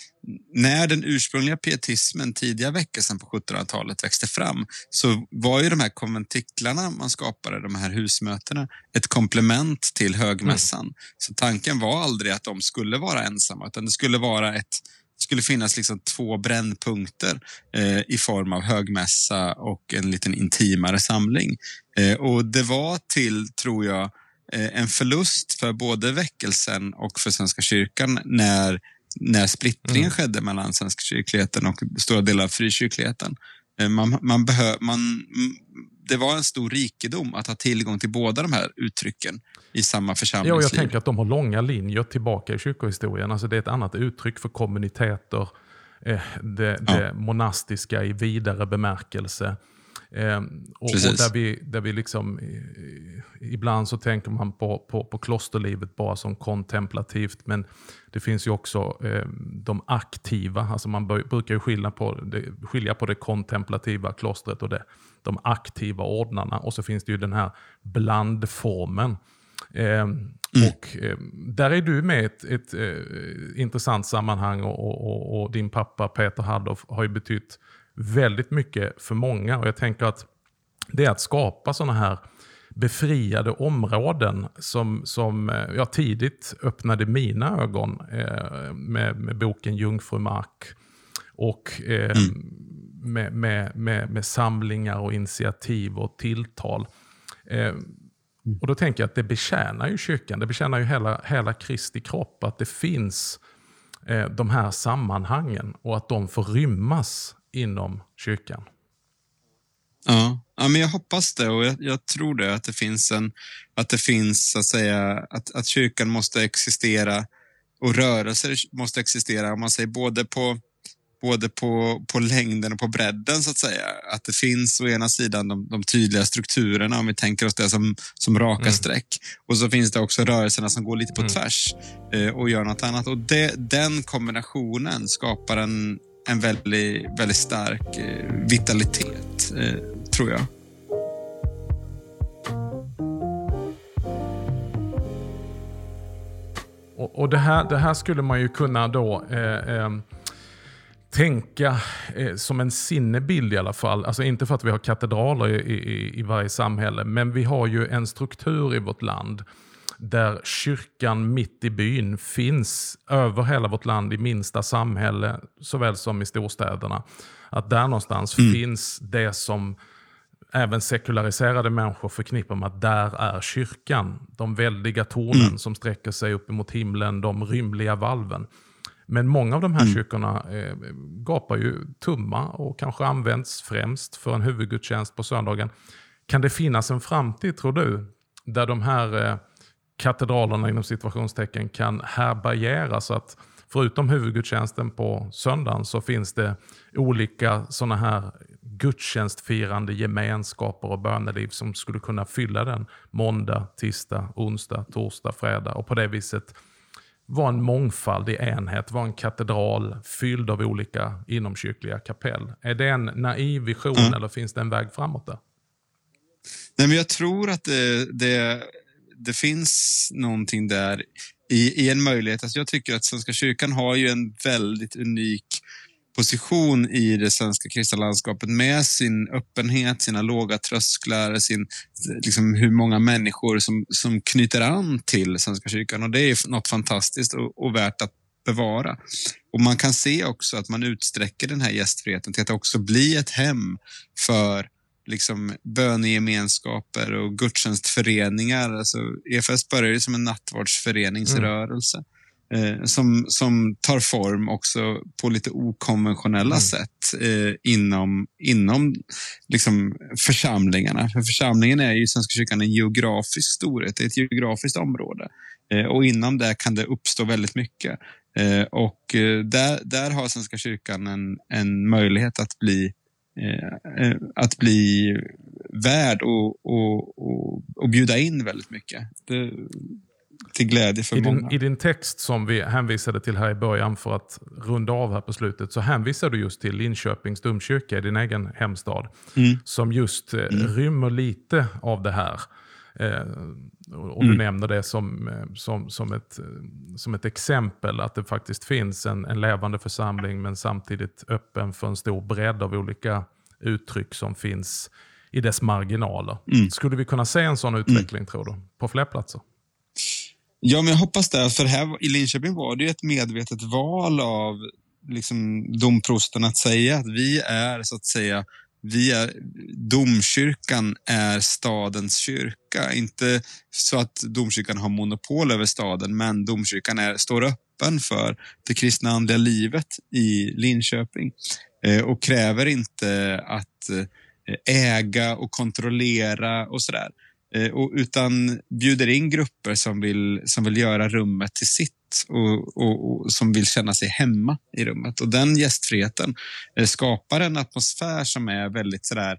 när 0.53 0.87
den 0.87 1.03
ursprungliga 1.03 1.57
pietismen, 1.57 2.33
tidiga 2.33 2.71
väckelsen 2.71 3.19
på 3.19 3.25
1700-talet 3.27 4.03
växte 4.03 4.27
fram, 4.27 4.65
så 4.89 5.27
var 5.31 5.63
ju 5.63 5.69
de 5.69 5.79
här 5.79 5.89
konventiklarna 5.89 6.89
man 6.89 7.09
skapade, 7.09 7.61
de 7.61 7.75
här 7.75 7.89
husmötena, 7.89 8.67
ett 8.97 9.07
komplement 9.07 9.91
till 9.95 10.15
högmässan. 10.15 10.81
Mm. 10.81 10.93
Så 11.17 11.33
tanken 11.33 11.79
var 11.79 12.03
aldrig 12.03 12.31
att 12.31 12.43
de 12.43 12.61
skulle 12.61 12.97
vara 12.97 13.23
ensamma, 13.23 13.67
utan 13.67 13.85
det 13.85 13.91
skulle 13.91 14.17
vara 14.17 14.55
ett 14.55 14.79
skulle 15.25 15.41
finnas 15.41 15.77
liksom 15.77 15.99
två 15.99 16.37
brännpunkter 16.37 17.39
eh, 17.75 17.99
i 18.07 18.17
form 18.17 18.53
av 18.53 18.61
högmässa 18.61 19.53
och 19.53 19.93
en 19.93 20.11
liten 20.11 20.33
intimare 20.33 20.99
samling. 20.99 21.57
Eh, 21.97 22.13
och 22.13 22.45
det 22.45 22.63
var 22.63 22.99
till, 23.13 23.47
tror 23.61 23.85
jag, 23.85 24.03
eh, 24.53 24.79
en 24.81 24.87
förlust 24.87 25.59
för 25.59 25.73
både 25.73 26.11
väckelsen 26.11 26.93
och 26.93 27.19
för 27.19 27.31
Svenska 27.31 27.61
kyrkan 27.61 28.19
när 28.25 28.79
när 29.19 29.47
splittringen 29.47 30.11
mm. 30.11 30.11
skedde 30.11 30.41
mellan 30.41 30.73
svenska 30.73 31.01
kyrkligheten 31.01 31.65
och 31.65 31.79
stora 31.97 32.21
delar 32.21 32.43
av 32.43 32.47
frikyrkligheten. 32.47 33.35
Eh, 33.79 33.89
man, 33.89 34.17
man 34.21 34.45
behö, 34.45 34.75
man, 34.79 35.25
det 36.07 36.17
var 36.17 36.35
en 36.35 36.43
stor 36.43 36.69
rikedom 36.69 37.35
att 37.35 37.47
ha 37.47 37.55
tillgång 37.55 37.99
till 37.99 38.09
båda 38.09 38.41
de 38.41 38.53
här 38.53 38.71
uttrycken 38.75 39.41
i 39.73 39.83
samma 39.83 40.15
församlingsliv. 40.15 40.55
Ja, 40.55 40.61
jag 40.61 40.71
tänker 40.71 40.97
att 40.97 41.05
de 41.05 41.17
har 41.17 41.25
långa 41.25 41.61
linjer 41.61 42.03
tillbaka 42.03 42.53
i 42.53 42.59
kyrkohistorien. 42.59 43.31
Alltså 43.31 43.47
det 43.47 43.55
är 43.55 43.59
ett 43.59 43.67
annat 43.67 43.95
uttryck 43.95 44.39
för 44.39 44.49
kommuniteter. 44.49 45.49
Eh, 46.05 46.19
det, 46.43 46.77
det 46.81 47.01
ja. 47.01 47.13
monastiska 47.13 48.03
i 48.03 48.13
vidare 48.13 48.65
bemärkelse. 48.65 49.55
Eh, 50.11 50.37
och, 50.79 50.83
och, 50.83 51.17
där 51.17 51.33
vi, 51.33 51.59
där 51.63 51.81
vi 51.81 51.93
liksom, 51.93 52.39
ibland 53.41 53.87
så 53.87 53.97
tänker 53.97 54.31
man 54.31 54.51
på, 54.51 54.79
på, 54.79 55.03
på 55.03 55.17
klosterlivet 55.17 55.95
bara 55.95 56.15
som 56.15 56.35
kontemplativt, 56.35 57.47
men 57.47 57.65
det 58.11 58.19
finns 58.19 58.47
ju 58.47 58.51
också 58.51 58.97
eh, 59.03 59.27
de 59.53 59.81
aktiva, 59.87 60.61
alltså 60.61 60.89
man 60.89 61.07
bör, 61.07 61.23
brukar 61.23 61.53
ju 61.53 61.59
skilja 61.59 61.91
på, 61.91 62.15
det, 62.15 62.43
skilja 62.63 62.93
på 62.93 63.05
det 63.05 63.15
kontemplativa 63.15 64.13
klostret 64.13 64.61
och 64.61 64.69
det, 64.69 64.83
de 65.23 65.39
aktiva 65.43 66.03
ordnarna. 66.03 66.57
Och 66.57 66.73
så 66.73 66.83
finns 66.83 67.03
det 67.03 67.11
ju 67.11 67.17
den 67.17 67.33
här 67.33 67.51
blandformen. 67.81 69.17
Eh, 69.73 70.01
mm. 70.01 70.33
Och 70.53 70.97
eh, 71.03 71.17
Där 71.33 71.71
är 71.71 71.81
du 71.81 72.01
med 72.01 72.21
i 72.21 72.25
ett, 72.25 72.43
ett 72.43 72.73
eh, 72.73 73.61
intressant 73.61 74.05
sammanhang 74.05 74.61
och, 74.61 74.79
och, 74.79 75.07
och, 75.07 75.41
och, 75.41 75.51
din 75.51 75.69
pappa 75.69 76.07
Peter 76.07 76.43
Haddoff 76.43 76.85
har 76.87 77.03
ju 77.03 77.09
betytt 77.09 77.59
väldigt 77.95 78.51
mycket 78.51 79.01
för 79.01 79.15
många. 79.15 79.57
Och 79.57 79.67
jag 79.67 79.75
tänker 79.75 80.05
att 80.05 80.25
det 80.87 81.05
är 81.05 81.09
att 81.09 81.19
skapa 81.19 81.73
sådana 81.73 81.93
här 81.93 82.17
befriade 82.75 83.51
områden 83.51 84.47
som, 84.59 85.01
som 85.05 85.49
eh, 85.49 85.75
jag 85.75 85.91
tidigt 85.93 86.53
öppnade 86.63 87.05
mina 87.05 87.61
ögon 87.61 88.01
eh, 88.11 88.73
med, 88.73 89.19
med 89.19 89.37
boken 89.37 89.75
Jungfrumark. 89.75 90.65
Och 91.37 91.81
eh, 91.85 92.11
mm. 92.11 92.45
med, 93.03 93.33
med, 93.33 93.75
med, 93.75 94.09
med, 94.09 94.25
samlingar 94.25 94.99
och 94.99 95.13
initiativ 95.13 95.97
och 95.97 96.17
tilltal. 96.17 96.87
Eh, 97.49 97.73
och 98.61 98.67
Då 98.67 98.75
tänker 98.75 99.03
jag 99.03 99.07
att 99.07 99.15
det 99.15 99.23
betjänar 99.23 99.87
ju 99.87 99.97
kyrkan, 99.97 100.39
det 100.39 100.45
betjänar 100.45 100.77
ju 100.77 100.85
hela, 100.85 101.21
hela 101.25 101.53
Kristi 101.53 102.01
kropp. 102.01 102.43
Att 102.43 102.57
det 102.57 102.69
finns 102.69 103.39
eh, 104.05 104.25
de 104.25 104.49
här 104.49 104.71
sammanhangen 104.71 105.73
och 105.81 105.97
att 105.97 106.09
de 106.09 106.27
får 106.27 106.43
rymmas 106.43 107.35
inom 107.55 108.01
kyrkan. 108.17 108.63
Ja, 110.05 110.39
ja 110.57 110.67
men 110.67 110.81
jag 110.81 110.87
hoppas 110.87 111.33
det 111.33 111.49
och 111.49 111.65
jag, 111.65 111.75
jag, 111.79 112.05
tror 112.05 112.35
det, 112.35 112.53
att 112.53 112.63
det 112.63 112.73
finns 112.73 113.11
en, 113.11 113.31
att 113.75 113.89
det 113.89 113.97
finns 113.97 114.55
att 114.55 114.65
säga, 114.65 115.25
att, 115.29 115.55
att 115.55 115.65
kyrkan 115.65 116.09
måste 116.09 116.43
existera 116.43 117.25
och 117.79 117.95
rörelser 117.95 118.55
måste 118.71 118.99
existera, 118.99 119.53
om 119.53 119.59
man 119.59 119.69
säger 119.69 119.87
både 119.87 120.25
på 120.25 120.59
både 121.21 121.49
på, 121.49 122.05
på 122.07 122.19
längden 122.19 122.73
och 122.73 122.79
på 122.79 122.87
bredden 122.87 123.43
så 123.43 123.49
att 123.51 123.57
säga. 123.57 123.87
Att 124.13 124.23
det 124.23 124.35
finns 124.35 124.81
å 124.81 124.87
ena 124.87 125.09
sidan 125.09 125.47
de, 125.47 125.67
de 125.67 125.83
tydliga 125.83 126.25
strukturerna, 126.25 126.99
om 126.99 127.07
vi 127.07 127.15
tänker 127.15 127.45
oss 127.45 127.55
det 127.55 127.69
som, 127.69 127.95
som 128.13 128.39
raka 128.39 128.61
mm. 128.61 128.73
streck. 128.73 129.07
Och 129.47 129.57
så 129.57 129.69
finns 129.69 129.91
det 129.91 129.99
också 129.99 130.25
rörelserna 130.25 130.69
som 130.69 130.83
går 130.83 130.97
lite 130.97 131.13
på 131.13 131.21
mm. 131.21 131.33
tvärs 131.33 131.75
eh, 132.13 132.29
och 132.29 132.49
gör 132.49 132.63
något 132.63 132.83
annat. 132.83 133.07
Och 133.07 133.17
det, 133.17 133.53
den 133.57 134.03
kombinationen 134.03 135.07
skapar 135.07 135.57
en, 135.57 135.99
en 136.27 136.39
väldigt, 136.39 137.19
väldigt 137.19 137.37
stark 137.37 137.97
eh, 137.97 138.33
vitalitet, 138.49 139.53
eh, 139.57 139.79
tror 140.11 140.29
jag. 140.29 140.41
Och, 146.97 147.19
och 147.19 147.29
det, 147.29 147.37
här, 147.37 147.69
det 147.69 147.77
här 147.77 147.93
skulle 147.93 148.21
man 148.21 148.39
ju 148.39 148.47
kunna 148.47 148.87
då 148.87 149.23
eh, 149.29 149.75
eh, 149.75 149.89
tänka 151.09 151.77
eh, 152.15 152.35
som 152.35 152.59
en 152.59 152.71
sinnebild 152.71 153.53
i 153.53 153.57
alla 153.57 153.73
fall. 153.73 154.05
Alltså 154.05 154.23
inte 154.23 154.45
för 154.45 154.55
att 154.55 154.63
vi 154.63 154.71
har 154.71 154.77
katedraler 154.77 155.47
i, 155.47 155.73
i, 155.73 156.19
i 156.19 156.21
varje 156.21 156.49
samhälle, 156.49 157.03
men 157.03 157.31
vi 157.31 157.43
har 157.43 157.67
ju 157.67 157.87
en 157.87 158.07
struktur 158.07 158.75
i 158.75 158.79
vårt 158.79 159.01
land 159.01 159.43
där 159.97 160.41
kyrkan 160.43 161.33
mitt 161.33 161.63
i 161.63 161.69
byn 161.69 162.17
finns 162.17 162.97
över 163.09 163.43
hela 163.43 163.67
vårt 163.67 163.85
land 163.85 164.13
i 164.13 164.17
minsta 164.17 164.63
samhälle 164.63 165.39
såväl 165.61 165.95
som 165.95 166.21
i 166.21 166.25
storstäderna. 166.25 167.03
Att 167.49 167.69
där 167.69 167.87
någonstans 167.87 168.37
mm. 168.37 168.53
finns 168.53 168.99
det 168.99 169.33
som 169.33 169.75
även 170.53 170.81
sekulariserade 170.81 171.69
människor 171.69 172.09
förknippar 172.09 172.55
med 172.55 172.67
att 172.67 172.81
där 172.81 173.15
är 173.15 173.41
kyrkan. 173.41 174.27
De 174.37 174.55
väldiga 174.55 175.05
tornen 175.05 175.47
mm. 175.47 175.57
som 175.57 175.75
sträcker 175.75 176.11
sig 176.11 176.33
upp 176.33 176.49
emot 176.49 176.71
himlen, 176.71 177.21
de 177.21 177.45
rymliga 177.45 177.95
valven. 177.95 178.47
Men 179.05 179.27
många 179.27 179.55
av 179.55 179.61
de 179.61 179.73
här 179.73 179.81
mm. 179.81 179.93
kyrkorna 179.93 180.45
eh, 180.51 180.75
gapar 181.25 181.57
ju 181.57 181.73
tumma 182.05 182.47
och 182.47 182.79
kanske 182.79 183.05
används 183.05 183.61
främst 183.61 184.15
för 184.15 184.35
en 184.35 184.41
huvudgudstjänst 184.41 185.15
på 185.15 185.23
söndagen. 185.23 185.69
Kan 186.25 186.41
det 186.41 186.49
finnas 186.49 186.91
en 186.91 187.01
framtid, 187.01 187.57
tror 187.57 187.71
du, 187.71 188.13
där 188.45 188.67
de 188.67 188.81
här 188.81 189.25
eh, 189.25 189.37
katedralerna 189.97 190.69
inom 190.69 190.83
situationstecken 190.83 191.69
kan 191.69 192.01
härbärgera 192.03 193.01
så 193.01 193.13
att 193.13 193.37
förutom 193.67 194.09
huvudgudstjänsten 194.09 194.91
på 194.91 195.29
söndagen 195.31 195.85
så 195.85 196.01
finns 196.01 196.33
det 196.33 196.55
olika 196.95 197.65
sådana 197.69 197.95
här 197.95 198.31
gudstjänstfirande 198.61 199.93
gemenskaper 199.93 200.91
och 200.91 200.99
böneliv 200.99 201.47
som 201.47 201.73
skulle 201.73 201.99
kunna 201.99 202.25
fylla 202.25 202.63
den 202.63 202.85
måndag, 203.11 203.67
tisdag, 203.77 204.33
onsdag, 204.35 204.85
torsdag, 204.91 205.31
fredag 205.31 205.73
och 205.73 205.87
på 205.87 205.95
det 205.95 206.07
viset 206.07 206.55
vara 207.25 207.49
en 207.49 207.63
mångfaldig 207.63 208.35
enhet, 208.39 208.91
vara 208.91 209.05
en 209.05 209.13
katedral 209.13 209.97
fylld 210.03 210.49
av 210.49 210.61
olika 210.61 211.23
inomkyrkliga 211.27 211.99
kapell. 211.99 212.53
Är 212.61 212.75
det 212.75 212.89
en 212.89 213.05
naiv 213.05 213.61
vision 213.61 213.97
mm. 213.97 214.13
eller 214.13 214.27
finns 214.27 214.53
det 214.53 214.61
en 214.61 214.69
väg 214.69 214.93
framåt 214.93 215.25
där? 215.25 215.37
Nej, 216.77 216.87
men 216.87 216.97
jag 216.97 217.09
tror 217.09 217.49
att 217.49 217.63
det, 217.63 218.11
det 218.19 218.63
det 219.17 219.33
finns 219.33 220.09
någonting 220.13 220.67
där 220.67 221.03
i, 221.51 221.85
i 221.85 221.89
en 221.89 222.01
möjlighet. 222.01 222.43
Alltså 222.43 222.59
jag 222.59 222.67
tycker 222.67 222.95
att 222.95 223.05
Svenska 223.05 223.33
kyrkan 223.33 223.71
har 223.71 223.95
ju 223.95 224.09
en 224.09 224.33
väldigt 224.43 224.95
unik 224.95 225.45
position 226.15 226.89
i 226.89 227.17
det 227.17 227.31
svenska 227.31 227.69
kristna 227.69 227.97
landskapet 227.97 228.49
med 228.49 228.85
sin 228.85 229.29
öppenhet, 229.29 230.01
sina 230.01 230.21
låga 230.21 230.57
trösklar, 230.57 231.39
sin, 231.39 231.67
liksom 232.25 232.53
hur 232.53 232.71
många 232.71 232.99
människor 232.99 233.59
som, 233.59 233.85
som 233.89 234.21
knyter 234.21 234.61
an 234.61 235.01
till 235.05 235.39
Svenska 235.39 235.69
kyrkan. 235.69 236.03
Och 236.03 236.09
Det 236.09 236.19
är 236.19 236.49
något 236.49 236.67
fantastiskt 236.67 237.33
och, 237.33 237.65
och 237.65 237.75
värt 237.75 238.01
att 238.01 238.11
bevara. 238.45 238.97
Och 239.53 239.61
Man 239.61 239.77
kan 239.77 239.93
se 239.93 240.25
också 240.25 240.57
att 240.57 240.69
man 240.69 240.83
utsträcker 240.83 241.47
den 241.47 241.61
här 241.61 241.71
gästfriheten 241.71 242.33
till 242.33 242.41
att 242.41 242.49
också 242.49 242.79
bli 242.79 243.15
ett 243.15 243.29
hem 243.29 243.77
för 244.25 244.67
liksom 245.05 245.53
bönegemenskaper 245.63 247.13
och 247.13 247.37
gudstjänstföreningar. 247.37 248.73
Alltså, 248.73 248.97
EFS 249.31 249.69
började 249.69 250.01
som 250.01 250.15
en 250.15 250.23
nattvardsföreningsrörelse 250.23 252.03
mm. 252.53 252.73
eh, 252.73 252.83
som, 252.83 253.25
som 253.27 253.75
tar 253.81 253.99
form 253.99 254.49
också 254.49 254.79
på 255.21 255.29
lite 255.29 255.49
okonventionella 255.49 256.55
mm. 256.55 256.59
sätt 256.59 257.21
eh, 257.21 257.71
inom, 257.73 258.27
inom 258.39 258.95
liksom 259.47 259.95
församlingarna. 260.25 261.09
För 261.09 261.21
församlingen 261.21 261.79
är 261.79 261.93
ju 261.93 262.07
Svenska 262.07 262.31
kyrkan 262.31 262.61
en 262.61 262.71
geografisk 262.71 263.53
storhet, 263.55 263.99
ett 263.99 264.17
geografiskt 264.17 264.77
område. 264.77 265.27
Eh, 265.73 265.85
och 265.85 266.05
inom 266.05 266.37
det 266.37 266.55
kan 266.59 266.75
det 266.75 266.83
uppstå 266.83 267.25
väldigt 267.25 267.55
mycket. 267.55 267.99
Eh, 268.39 268.61
och 268.61 269.15
eh, 269.15 269.39
där, 269.39 269.79
där 269.83 270.11
har 270.11 270.27
Svenska 270.27 270.57
kyrkan 270.57 271.07
en, 271.07 271.37
en 271.49 271.89
möjlighet 271.89 272.39
att 272.39 272.59
bli 272.59 272.93
att 274.35 274.57
bli 274.57 275.13
värd 275.69 276.21
och, 276.21 276.65
och, 276.65 277.17
och, 277.17 277.63
och 277.75 277.89
bjuda 277.89 278.17
in 278.17 278.45
väldigt 278.45 278.69
mycket. 278.69 279.03
Det, 279.27 279.51
till 280.53 280.67
glädje 280.67 281.03
för 281.03 281.17
I 281.17 281.21
många. 281.21 281.39
Din, 281.39 281.51
I 281.51 281.57
din 281.57 281.77
text 281.77 282.19
som 282.19 282.45
vi 282.45 282.61
hänvisade 282.61 283.19
till 283.19 283.37
här 283.37 283.51
i 283.51 283.55
början 283.55 283.95
för 283.95 284.15
att 284.15 284.39
runda 284.65 284.93
av 284.93 285.13
här 285.13 285.21
på 285.21 285.33
slutet 285.33 285.71
så 285.71 285.79
hänvisar 285.79 286.29
du 286.29 286.39
just 286.39 286.61
till 286.61 286.75
Linköpings 286.75 287.41
domkyrka 287.41 287.97
i 287.97 288.01
din 288.01 288.15
egen 288.15 288.51
hemstad. 288.55 289.07
Mm. 289.35 289.57
Som 289.63 289.91
just 289.91 290.33
eh, 290.33 290.39
mm. 290.39 290.67
rymmer 290.67 291.09
lite 291.09 291.65
av 291.81 292.03
det 292.03 292.11
här. 292.11 292.41
Eh, 292.99 293.21
och 293.95 294.23
du 294.23 294.25
mm. 294.25 294.37
nämner 294.37 294.67
det 294.67 294.83
som, 294.83 295.27
eh, 295.27 295.53
som, 295.55 295.89
som, 295.89 296.13
ett, 296.13 296.39
som 296.95 297.13
ett 297.13 297.25
exempel, 297.25 297.99
att 297.99 298.15
det 298.15 298.23
faktiskt 298.23 298.65
finns 298.65 299.05
en, 299.05 299.25
en 299.25 299.41
levande 299.41 299.79
församling 299.79 300.41
men 300.41 300.55
samtidigt 300.55 301.23
öppen 301.27 301.73
för 301.73 301.87
en 301.87 301.95
stor 301.95 302.21
bredd 302.21 302.63
av 302.63 302.73
olika 302.73 303.23
uttryck 303.59 304.13
som 304.13 304.35
finns 304.35 304.89
i 305.31 305.41
dess 305.41 305.61
marginaler. 305.61 306.37
Mm. 306.53 306.69
Skulle 306.69 306.95
vi 306.95 307.05
kunna 307.05 307.25
se 307.25 307.41
en 307.41 307.57
sån 307.57 307.75
utveckling, 307.75 308.19
mm. 308.19 308.25
tror 308.25 308.45
du, 308.45 308.55
på 308.79 308.87
fler 308.87 309.05
platser? 309.05 309.41
Ja, 310.59 310.81
men 310.81 310.91
jag 310.91 310.97
hoppas 310.97 311.29
det. 311.29 311.49
För 311.49 311.65
här 311.65 312.03
i 312.03 312.09
Linköping 312.09 312.55
var 312.55 312.75
det 312.75 312.85
ett 312.85 313.03
medvetet 313.03 313.63
val 313.63 314.19
av 314.19 314.55
liksom, 315.07 315.65
domprosten 315.79 316.43
att 316.43 316.57
säga 316.57 316.97
att 316.97 317.07
vi 317.07 317.39
är, 317.39 317.83
så 317.83 317.95
att 317.95 318.05
säga, 318.05 318.45
vi 318.91 319.11
är, 319.11 319.33
domkyrkan 319.73 320.95
är 321.09 321.39
stadens 321.39 322.17
kyrka. 322.17 322.93
Inte 322.93 323.41
så 323.71 323.99
att 323.99 324.15
domkyrkan 324.15 324.77
har 324.77 324.89
monopol 324.89 325.51
över 325.51 325.65
staden, 325.65 326.17
men 326.17 326.45
domkyrkan 326.45 326.99
är, 326.99 327.17
står 327.17 327.43
öppen 327.43 327.99
för 327.99 328.37
det 328.67 328.73
kristna 328.73 329.09
andliga 329.09 329.37
livet 329.37 329.87
i 330.11 330.51
Linköping 330.51 331.31
eh, 331.85 332.01
och 332.01 332.23
kräver 332.23 332.65
inte 332.65 333.41
att 333.47 333.89
eh, 333.89 334.75
äga 334.75 335.35
och 335.35 335.51
kontrollera 335.51 336.67
och 336.67 336.81
sådär. 336.81 337.09
Eh, 337.55 337.71
utan 337.93 338.59
bjuder 338.79 339.07
in 339.07 339.29
grupper 339.29 339.75
som 339.75 340.01
vill, 340.01 340.41
som 340.45 340.63
vill 340.63 340.77
göra 340.77 341.09
rummet 341.09 341.53
till 341.53 341.67
sitt 341.67 341.91
och, 342.27 342.77
och, 342.77 343.11
och, 343.11 343.31
som 343.31 343.53
vill 343.53 343.65
känna 343.65 343.93
sig 343.93 344.07
hemma 344.07 344.57
i 344.77 344.85
rummet. 344.85 345.21
Och 345.21 345.29
den 345.29 345.57
gästfriheten 345.57 346.35
eh, 346.79 346.85
skapar 346.85 347.41
en 347.41 347.57
atmosfär 347.57 348.23
som 348.23 348.47
är 348.47 348.69
väldigt 348.69 349.05
sådär, 349.05 349.37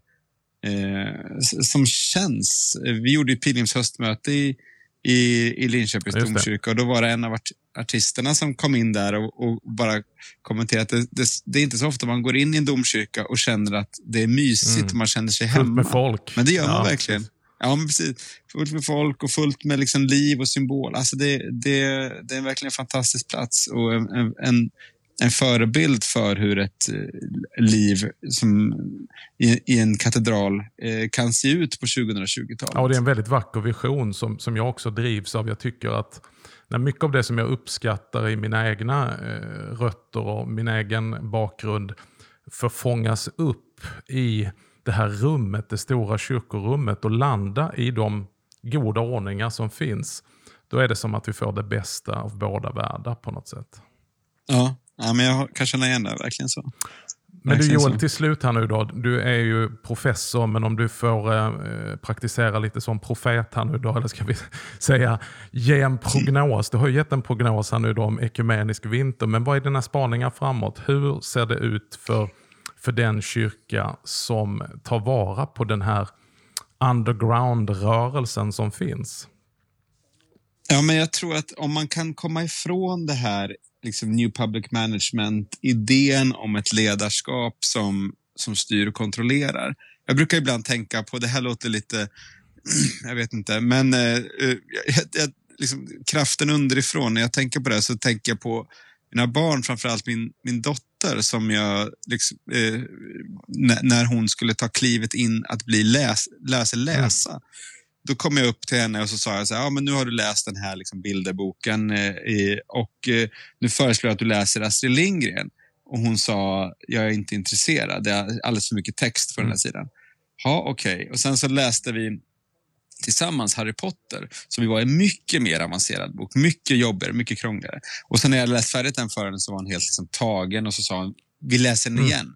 eh, 0.66 1.38
som 1.62 1.86
känns. 1.86 2.76
Vi 2.82 3.12
gjorde 3.12 3.32
ett 3.32 3.40
pilgrims 3.40 3.74
höstmöte 3.74 4.32
i, 4.32 4.56
i, 5.02 5.46
i 5.64 5.68
Linköpings 5.68 6.24
domkyrka 6.24 6.70
och 6.70 6.76
då 6.76 6.84
var 6.84 7.02
det 7.02 7.08
en 7.08 7.24
av 7.24 7.32
art, 7.32 7.50
artisterna 7.78 8.34
som 8.34 8.54
kom 8.54 8.74
in 8.74 8.92
där 8.92 9.14
och, 9.14 9.40
och 9.40 9.60
bara 9.62 10.02
kommenterade 10.42 10.82
att 10.82 10.88
det, 10.88 11.06
det, 11.10 11.28
det, 11.44 11.58
är 11.58 11.62
inte 11.62 11.78
så 11.78 11.86
ofta 11.86 12.06
man 12.06 12.22
går 12.22 12.36
in 12.36 12.54
i 12.54 12.56
en 12.56 12.64
domkyrka 12.64 13.24
och 13.24 13.38
känner 13.38 13.72
att 13.72 13.98
det 14.04 14.22
är 14.22 14.26
mysigt 14.26 14.76
mm. 14.76 14.86
och 14.86 14.94
man 14.94 15.06
känner 15.06 15.32
sig 15.32 15.46
hemma. 15.46 15.64
Fullt 15.64 15.74
med 15.74 15.86
folk. 15.86 16.36
Men 16.36 16.44
det 16.44 16.52
gör 16.52 16.66
man 16.66 16.84
verkligen. 16.84 17.26
Ja, 17.58 17.76
men 17.76 17.86
precis. 17.86 18.40
Fullt 18.52 18.72
med 18.72 18.84
folk 18.84 19.22
och 19.22 19.30
fullt 19.30 19.64
med 19.64 19.78
liksom 19.78 20.02
liv 20.02 20.40
och 20.40 20.48
symbol. 20.48 20.94
Alltså 20.94 21.16
det, 21.16 21.36
det, 21.36 21.80
det 22.22 22.36
är 22.36 22.40
verkligen 22.40 22.68
en 22.68 22.70
fantastisk 22.70 23.28
plats 23.28 23.66
och 23.66 23.94
en, 23.94 24.34
en, 24.38 24.70
en 25.22 25.30
förebild 25.30 26.04
för 26.04 26.36
hur 26.36 26.58
ett 26.58 26.88
eh, 26.88 27.64
liv 27.64 28.10
som 28.28 28.74
i, 29.38 29.74
i 29.74 29.78
en 29.78 29.98
katedral 29.98 30.58
eh, 30.82 31.08
kan 31.12 31.32
se 31.32 31.48
ut 31.48 31.80
på 31.80 31.86
2020-talet. 31.86 32.74
Ja, 32.74 32.88
det 32.88 32.94
är 32.94 32.98
en 32.98 33.04
väldigt 33.04 33.28
vacker 33.28 33.60
vision 33.60 34.14
som, 34.14 34.38
som 34.38 34.56
jag 34.56 34.68
också 34.68 34.90
drivs 34.90 35.34
av. 35.34 35.48
Jag 35.48 35.58
tycker 35.58 35.88
att 35.88 36.20
när 36.68 36.78
mycket 36.78 37.04
av 37.04 37.12
det 37.12 37.22
som 37.22 37.38
jag 37.38 37.48
uppskattar 37.48 38.28
i 38.28 38.36
mina 38.36 38.68
egna 38.68 39.04
eh, 39.04 39.76
rötter 39.76 40.20
och 40.20 40.48
min 40.48 40.68
egen 40.68 41.30
bakgrund 41.30 41.92
förfångas 42.50 43.28
upp 43.36 43.80
i 44.08 44.48
det 44.86 44.92
här 44.92 45.08
rummet, 45.08 45.68
det 45.68 45.78
stora 45.78 46.18
kyrkorummet 46.18 47.04
och 47.04 47.10
landa 47.10 47.72
i 47.76 47.90
de 47.90 48.26
goda 48.62 49.00
ordningar 49.00 49.50
som 49.50 49.70
finns. 49.70 50.22
Då 50.70 50.78
är 50.78 50.88
det 50.88 50.96
som 50.96 51.14
att 51.14 51.28
vi 51.28 51.32
får 51.32 51.52
det 51.52 51.62
bästa 51.62 52.20
av 52.20 52.38
båda 52.38 52.70
världar 52.70 53.14
på 53.14 53.30
något 53.30 53.48
sätt. 53.48 53.80
Ja, 54.46 54.76
ja 54.96 55.12
men 55.12 55.26
jag 55.26 55.54
kan 55.54 55.66
känna 55.66 55.86
igen 55.86 56.02
det, 56.02 56.10
verkligen 56.10 56.48
så. 56.48 56.72
Men 57.42 57.58
du 57.58 57.72
Joel, 57.72 57.98
till 57.98 58.10
slut 58.10 58.42
här 58.42 58.52
nu 58.52 58.66
då. 58.66 58.84
Du 58.84 59.20
är 59.20 59.38
ju 59.38 59.76
professor, 59.76 60.46
men 60.46 60.64
om 60.64 60.76
du 60.76 60.88
får 60.88 61.34
eh, 61.34 61.50
praktisera 61.96 62.58
lite 62.58 62.80
som 62.80 62.98
profet 62.98 63.54
här 63.54 63.64
nu 63.64 63.78
då, 63.78 63.96
eller 63.96 64.08
ska 64.08 64.24
vi 64.24 64.34
säga 64.78 65.18
ge 65.50 65.80
en 65.80 65.98
prognos. 65.98 66.70
Du 66.70 66.76
har 66.76 66.88
ju 66.88 66.94
gett 66.94 67.12
en 67.12 67.22
prognos 67.22 67.72
här 67.72 67.78
nu 67.78 67.92
då 67.92 68.02
om 68.02 68.20
ekumenisk 68.20 68.86
vinter, 68.86 69.26
men 69.26 69.44
vad 69.44 69.56
är 69.56 69.60
dina 69.60 69.82
spaningar 69.82 70.30
framåt? 70.30 70.80
Hur 70.86 71.20
ser 71.20 71.46
det 71.46 71.54
ut 71.54 71.98
för 72.06 72.28
för 72.86 72.92
den 72.92 73.22
kyrka 73.22 73.96
som 74.04 74.62
tar 74.84 75.00
vara 75.00 75.46
på 75.46 75.64
den 75.64 75.82
här 75.82 76.08
underground-rörelsen 76.84 78.52
som 78.52 78.72
finns. 78.72 79.28
Ja, 80.68 80.82
men 80.82 80.96
jag 80.96 81.12
tror 81.12 81.36
att 81.36 81.52
om 81.52 81.72
man 81.74 81.88
kan 81.88 82.14
komma 82.14 82.44
ifrån 82.44 83.06
det 83.06 83.12
här 83.12 83.56
liksom 83.82 84.12
New 84.12 84.30
Public 84.30 84.70
Management-idén 84.70 86.32
om 86.32 86.56
ett 86.56 86.72
ledarskap 86.72 87.56
som, 87.60 88.14
som 88.36 88.56
styr 88.56 88.86
och 88.86 88.94
kontrollerar. 88.94 89.74
Jag 90.06 90.16
brukar 90.16 90.38
ibland 90.38 90.64
tänka 90.64 91.02
på, 91.02 91.18
det 91.18 91.26
här 91.26 91.40
låter 91.40 91.68
lite, 91.68 92.08
jag 93.04 93.14
vet 93.14 93.32
inte, 93.32 93.60
men 93.60 93.94
eh, 93.94 94.00
eh, 94.00 94.56
jag, 94.86 95.04
jag, 95.12 95.32
liksom, 95.58 95.88
kraften 96.06 96.50
underifrån, 96.50 97.14
när 97.14 97.20
jag 97.20 97.32
tänker 97.32 97.60
på 97.60 97.68
det 97.68 97.82
så 97.82 97.96
tänker 97.98 98.32
jag 98.32 98.40
på 98.40 98.66
mina 99.12 99.26
barn, 99.26 99.62
framförallt 99.62 100.06
min, 100.06 100.32
min 100.44 100.62
dotter 100.62 101.20
som 101.20 101.50
jag, 101.50 101.90
liksom, 102.06 102.38
eh, 102.52 102.80
när 103.82 104.04
hon 104.04 104.28
skulle 104.28 104.54
ta 104.54 104.68
klivet 104.68 105.14
in 105.14 105.44
att 105.48 105.64
bli 105.64 105.82
läs, 105.82 106.28
läsa 106.48 106.76
läsa. 106.76 107.30
Mm. 107.30 107.42
Då 108.04 108.14
kom 108.14 108.36
jag 108.36 108.46
upp 108.46 108.66
till 108.66 108.78
henne 108.78 109.02
och 109.02 109.10
så 109.10 109.18
sa 109.18 109.36
jag 109.36 109.48
så 109.48 109.54
här, 109.54 109.62
ja 109.62 109.70
men 109.70 109.84
nu 109.84 109.92
har 109.92 110.04
du 110.04 110.10
läst 110.10 110.46
den 110.46 110.56
här 110.56 110.76
liksom 110.76 111.00
bilderboken 111.00 111.90
eh, 111.90 112.58
och 112.68 113.08
eh, 113.08 113.28
nu 113.60 113.68
föreslår 113.68 114.08
jag 114.08 114.12
att 114.12 114.18
du 114.18 114.24
läser 114.24 114.60
Astrid 114.60 114.92
Lindgren. 114.92 115.50
Och 115.84 115.98
hon 115.98 116.18
sa, 116.18 116.72
jag 116.88 117.04
är 117.04 117.10
inte 117.10 117.34
intresserad, 117.34 118.04
det 118.04 118.10
är 118.10 118.40
alldeles 118.42 118.68
för 118.68 118.74
mycket 118.74 118.96
text 118.96 119.34
på 119.34 119.40
mm. 119.40 119.50
den 119.50 119.58
här 119.58 119.68
mm. 119.68 119.72
sidan. 119.72 119.88
Ja, 120.44 120.64
okej. 120.66 120.94
Okay. 120.94 121.10
Och 121.10 121.20
sen 121.20 121.36
så 121.36 121.48
läste 121.48 121.92
vi 121.92 122.20
tillsammans 123.02 123.54
Harry 123.54 123.72
Potter, 123.72 124.28
som 124.48 124.64
ju 124.64 124.70
var 124.70 124.80
en 124.80 124.96
mycket 124.96 125.42
mer 125.42 125.60
avancerad 125.60 126.16
bok. 126.16 126.34
Mycket 126.34 126.76
jobbigare, 126.76 127.12
mycket 127.12 127.38
krångligare. 127.38 127.80
Och 128.08 128.20
sen 128.20 128.30
när 128.30 128.38
jag 128.38 128.48
läst 128.48 128.72
färdigt 128.72 128.94
den 128.94 129.08
för 129.08 129.24
henne 129.24 129.38
så 129.38 129.52
var 129.52 129.58
hon 129.58 129.70
helt 129.70 129.84
liksom 129.84 130.08
tagen 130.10 130.66
och 130.66 130.74
så 130.74 130.82
sa 130.82 130.98
hon, 130.98 131.14
vi 131.40 131.58
läser 131.58 131.90
den 131.90 131.98
mm. 131.98 132.10
igen. 132.10 132.20
Mm. 132.20 132.34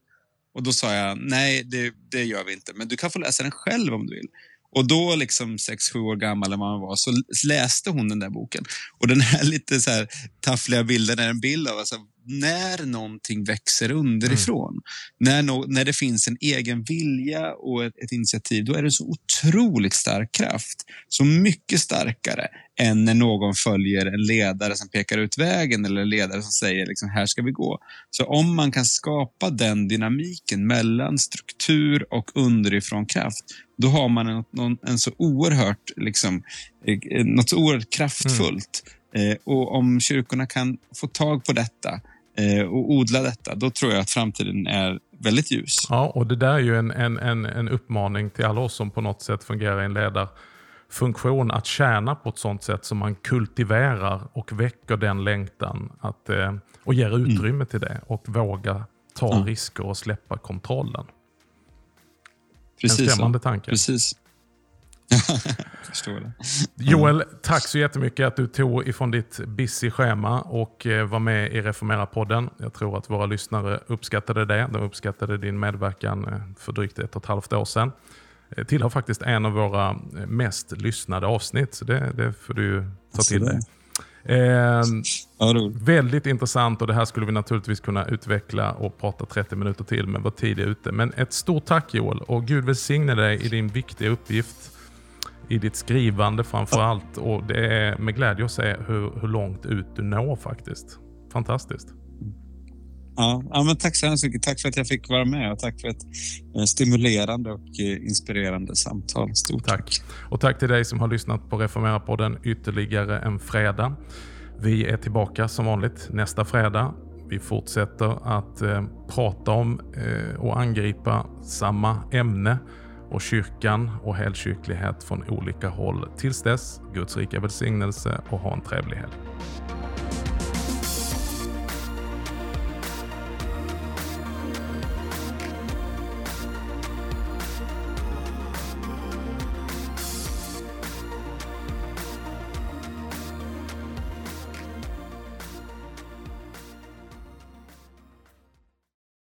Och 0.54 0.62
då 0.62 0.72
sa 0.72 0.94
jag, 0.94 1.18
nej 1.18 1.64
det, 1.64 1.92
det 2.10 2.24
gör 2.24 2.44
vi 2.44 2.52
inte, 2.52 2.72
men 2.74 2.88
du 2.88 2.96
kan 2.96 3.10
få 3.10 3.18
läsa 3.18 3.42
den 3.42 3.52
själv 3.52 3.94
om 3.94 4.06
du 4.06 4.14
vill. 4.14 4.28
Och 4.72 4.88
då, 4.88 5.16
liksom 5.16 5.58
sex 5.58 5.90
sju 5.90 5.98
år 5.98 6.16
gammal 6.16 6.46
eller 6.46 6.56
man 6.56 6.80
var, 6.80 6.96
så 6.96 7.10
läste 7.46 7.90
hon 7.90 8.08
den 8.08 8.18
där 8.18 8.30
boken. 8.30 8.64
Och 8.98 9.08
den 9.08 9.20
här 9.20 9.44
lite 9.54 9.80
så 9.80 9.90
här 9.90 10.08
taffliga 10.40 10.84
bilden 10.84 11.18
är 11.18 11.28
en 11.28 11.40
bild 11.40 11.68
av 11.68 11.78
alltså, 11.78 11.96
när 12.24 12.86
någonting 12.86 13.44
växer 13.44 13.90
underifrån, 13.92 14.72
mm. 14.72 14.82
när, 15.18 15.42
no 15.42 15.64
när 15.68 15.84
det 15.84 15.92
finns 15.92 16.28
en 16.28 16.36
egen 16.40 16.82
vilja 16.82 17.52
och 17.52 17.84
ett, 17.84 17.94
ett, 18.04 18.12
initiativ, 18.12 18.64
då 18.64 18.74
är 18.74 18.82
det 18.82 18.90
så 18.90 19.04
otroligt 19.04 19.94
stark 19.94 20.32
kraft. 20.32 20.84
Så 21.08 21.24
mycket 21.24 21.80
starkare 21.80 22.46
än 22.80 23.04
när 23.04 23.14
någon 23.14 23.54
följer 23.54 24.06
en 24.06 24.22
ledare 24.26 24.76
som 24.76 24.88
pekar 24.88 25.18
ut 25.18 25.38
vägen 25.38 25.84
eller 25.84 26.00
en 26.00 26.08
ledare 26.08 26.42
som 26.42 26.52
säger 26.52 26.86
liksom, 26.86 27.08
här 27.08 27.26
ska 27.26 27.42
vi 27.42 27.50
gå. 27.50 27.78
Så 28.10 28.24
om 28.24 28.54
man 28.54 28.72
kan 28.72 28.84
skapa 28.84 29.50
den 29.50 29.88
dynamiken 29.88 30.66
mellan 30.66 31.18
struktur 31.18 32.06
och 32.14 32.30
underifrån 32.34 33.06
kraft, 33.06 33.44
då 33.78 33.88
har 33.88 34.08
man 34.08 34.28
en, 34.28 34.44
en, 34.58 34.78
en 34.86 34.98
så 34.98 35.10
oerhört, 35.16 35.90
liksom, 35.96 36.42
eh, 36.86 37.24
något 37.24 37.50
så 37.50 37.56
oerhört 37.56 37.90
kraftfullt. 37.90 38.82
Mm 38.86 38.94
Eh, 38.94 38.99
och 39.44 39.74
om 39.74 40.00
kyrkorna 40.00 40.46
kan 40.46 40.78
få 41.00 41.06
tag 41.06 41.44
på 41.44 41.52
detta 41.52 42.00
eh, 42.38 42.66
och 42.66 42.90
odla 42.90 43.22
detta, 43.22 43.54
då 43.54 43.70
tror 43.70 43.92
jag 43.92 44.00
att 44.00 44.10
framtiden 44.10 44.66
är 44.66 44.98
väldigt 45.18 45.50
ljus. 45.50 45.76
Ja, 45.88 46.06
och 46.14 46.26
det 46.26 46.36
där 46.36 46.54
är 46.54 46.58
ju 46.58 46.76
en, 46.78 46.90
en, 46.90 47.18
en, 47.18 47.46
en 47.46 47.68
uppmaning 47.68 48.30
till 48.30 48.44
alla 48.44 48.60
oss 48.60 48.74
som 48.74 48.90
på 48.90 49.00
något 49.00 49.22
sätt 49.22 49.44
fungerar 49.44 49.82
i 49.82 49.84
en 49.84 49.94
ledarfunktion 49.94 51.50
att 51.50 51.66
tjäna 51.66 52.14
på 52.14 52.28
ett 52.28 52.38
sånt 52.38 52.62
sätt 52.62 52.84
som 52.84 52.98
man 52.98 53.14
kultiverar 53.14 54.28
och 54.32 54.60
väcker 54.60 54.96
den 54.96 55.24
längtan 55.24 55.92
att, 56.00 56.28
eh, 56.28 56.54
och 56.84 56.94
ger 56.94 57.18
utrymme 57.18 57.48
mm. 57.48 57.66
till 57.66 57.80
det 57.80 58.00
och 58.06 58.24
våga 58.26 58.84
ta 59.14 59.32
mm. 59.32 59.46
risker 59.46 59.86
och 59.86 59.96
släppa 59.96 60.38
kontrollen. 60.38 61.04
Precis 62.80 63.00
en 63.00 63.06
skrämmande 63.06 63.38
tanke. 63.38 63.70
Precis. 63.70 64.16
förstår 65.82 66.20
det. 66.20 66.32
Joel, 66.84 67.24
tack 67.42 67.68
så 67.68 67.78
jättemycket 67.78 68.26
att 68.26 68.36
du 68.36 68.46
tog 68.46 68.88
ifrån 68.88 69.10
ditt 69.10 69.40
busy 69.46 69.90
schema 69.90 70.40
och 70.40 70.86
eh, 70.86 71.06
var 71.06 71.18
med 71.18 71.52
i 71.52 71.62
Reformera-podden. 71.62 72.50
Jag 72.56 72.72
tror 72.74 72.98
att 72.98 73.10
våra 73.10 73.26
lyssnare 73.26 73.80
uppskattade 73.86 74.44
det. 74.44 74.68
De 74.72 74.82
uppskattade 74.82 75.38
din 75.38 75.60
medverkan 75.60 76.24
eh, 76.24 76.40
för 76.58 76.72
drygt 76.72 76.98
ett 76.98 77.16
och 77.16 77.22
ett 77.22 77.28
halvt 77.28 77.52
år 77.52 77.64
sedan. 77.64 77.92
Det 78.56 78.64
tillhör 78.64 78.88
faktiskt 78.88 79.22
en 79.22 79.46
av 79.46 79.52
våra 79.52 79.90
eh, 79.90 80.26
mest 80.26 80.72
lyssnade 80.72 81.26
avsnitt, 81.26 81.74
så 81.74 81.84
det, 81.84 82.12
det 82.14 82.32
får 82.32 82.54
du 82.54 82.90
ta 83.16 83.22
till 83.22 83.44
dig. 83.44 83.60
Eh, 84.24 84.82
väldigt 85.72 86.26
intressant 86.26 86.80
och 86.80 86.86
det 86.86 86.94
här 86.94 87.04
skulle 87.04 87.26
vi 87.26 87.32
naturligtvis 87.32 87.80
kunna 87.80 88.06
utveckla 88.06 88.72
och 88.72 88.98
prata 88.98 89.26
30 89.26 89.56
minuter 89.56 89.84
till, 89.84 90.06
men 90.06 90.22
vår 90.22 90.30
tid 90.30 90.58
är 90.58 90.66
ute. 90.66 90.92
Men 90.92 91.12
ett 91.16 91.32
stort 91.32 91.64
tack 91.64 91.94
Joel 91.94 92.18
och 92.18 92.46
Gud 92.46 92.64
välsigne 92.64 93.14
dig 93.14 93.46
i 93.46 93.48
din 93.48 93.68
viktiga 93.68 94.10
uppgift 94.10 94.79
i 95.50 95.58
ditt 95.58 95.76
skrivande 95.76 96.44
framför 96.44 96.80
allt. 96.80 97.16
Och 97.16 97.46
det 97.46 97.66
är 97.66 97.98
med 97.98 98.14
glädje 98.14 98.44
att 98.44 98.52
se 98.52 98.76
hur, 98.86 99.20
hur 99.20 99.28
långt 99.28 99.66
ut 99.66 99.86
du 99.96 100.02
når 100.02 100.36
faktiskt. 100.36 100.98
Fantastiskt. 101.32 101.88
Ja, 103.16 103.42
ja, 103.50 103.62
men 103.62 103.76
tack 103.76 103.96
så 103.96 104.06
hemskt 104.06 104.24
mycket. 104.24 104.42
Tack 104.42 104.60
för 104.60 104.68
att 104.68 104.76
jag 104.76 104.86
fick 104.86 105.08
vara 105.08 105.24
med 105.24 105.52
och 105.52 105.58
tack 105.58 105.80
för 105.80 105.88
ett 105.88 106.04
eh, 106.56 106.64
stimulerande 106.64 107.52
och 107.52 107.80
eh, 107.80 108.06
inspirerande 108.06 108.76
samtal. 108.76 109.34
Stort 109.34 109.64
tack. 109.64 110.02
Och 110.30 110.40
tack 110.40 110.58
till 110.58 110.68
dig 110.68 110.84
som 110.84 111.00
har 111.00 111.08
lyssnat 111.08 111.50
på 111.50 111.56
Reformera-podden 111.56 112.38
ytterligare 112.42 113.18
en 113.18 113.38
fredag. 113.38 113.96
Vi 114.60 114.86
är 114.86 114.96
tillbaka 114.96 115.48
som 115.48 115.66
vanligt 115.66 116.08
nästa 116.12 116.44
fredag. 116.44 116.94
Vi 117.28 117.38
fortsätter 117.38 118.38
att 118.38 118.62
eh, 118.62 118.84
prata 119.08 119.50
om 119.50 119.80
eh, 119.96 120.40
och 120.40 120.60
angripa 120.60 121.26
samma 121.42 122.02
ämne 122.12 122.58
och 123.10 123.20
kyrkan 123.20 123.90
och 124.02 124.16
helkyrklighet 124.16 125.04
från 125.04 125.24
olika 125.28 125.68
håll. 125.68 126.08
Tills 126.16 126.42
dess, 126.42 126.80
Guds 126.94 127.16
rika 127.16 127.40
välsignelse 127.40 128.20
och 128.28 128.38
ha 128.38 128.52
en 128.52 128.60
trevlig 128.60 128.96
helg. 128.96 129.12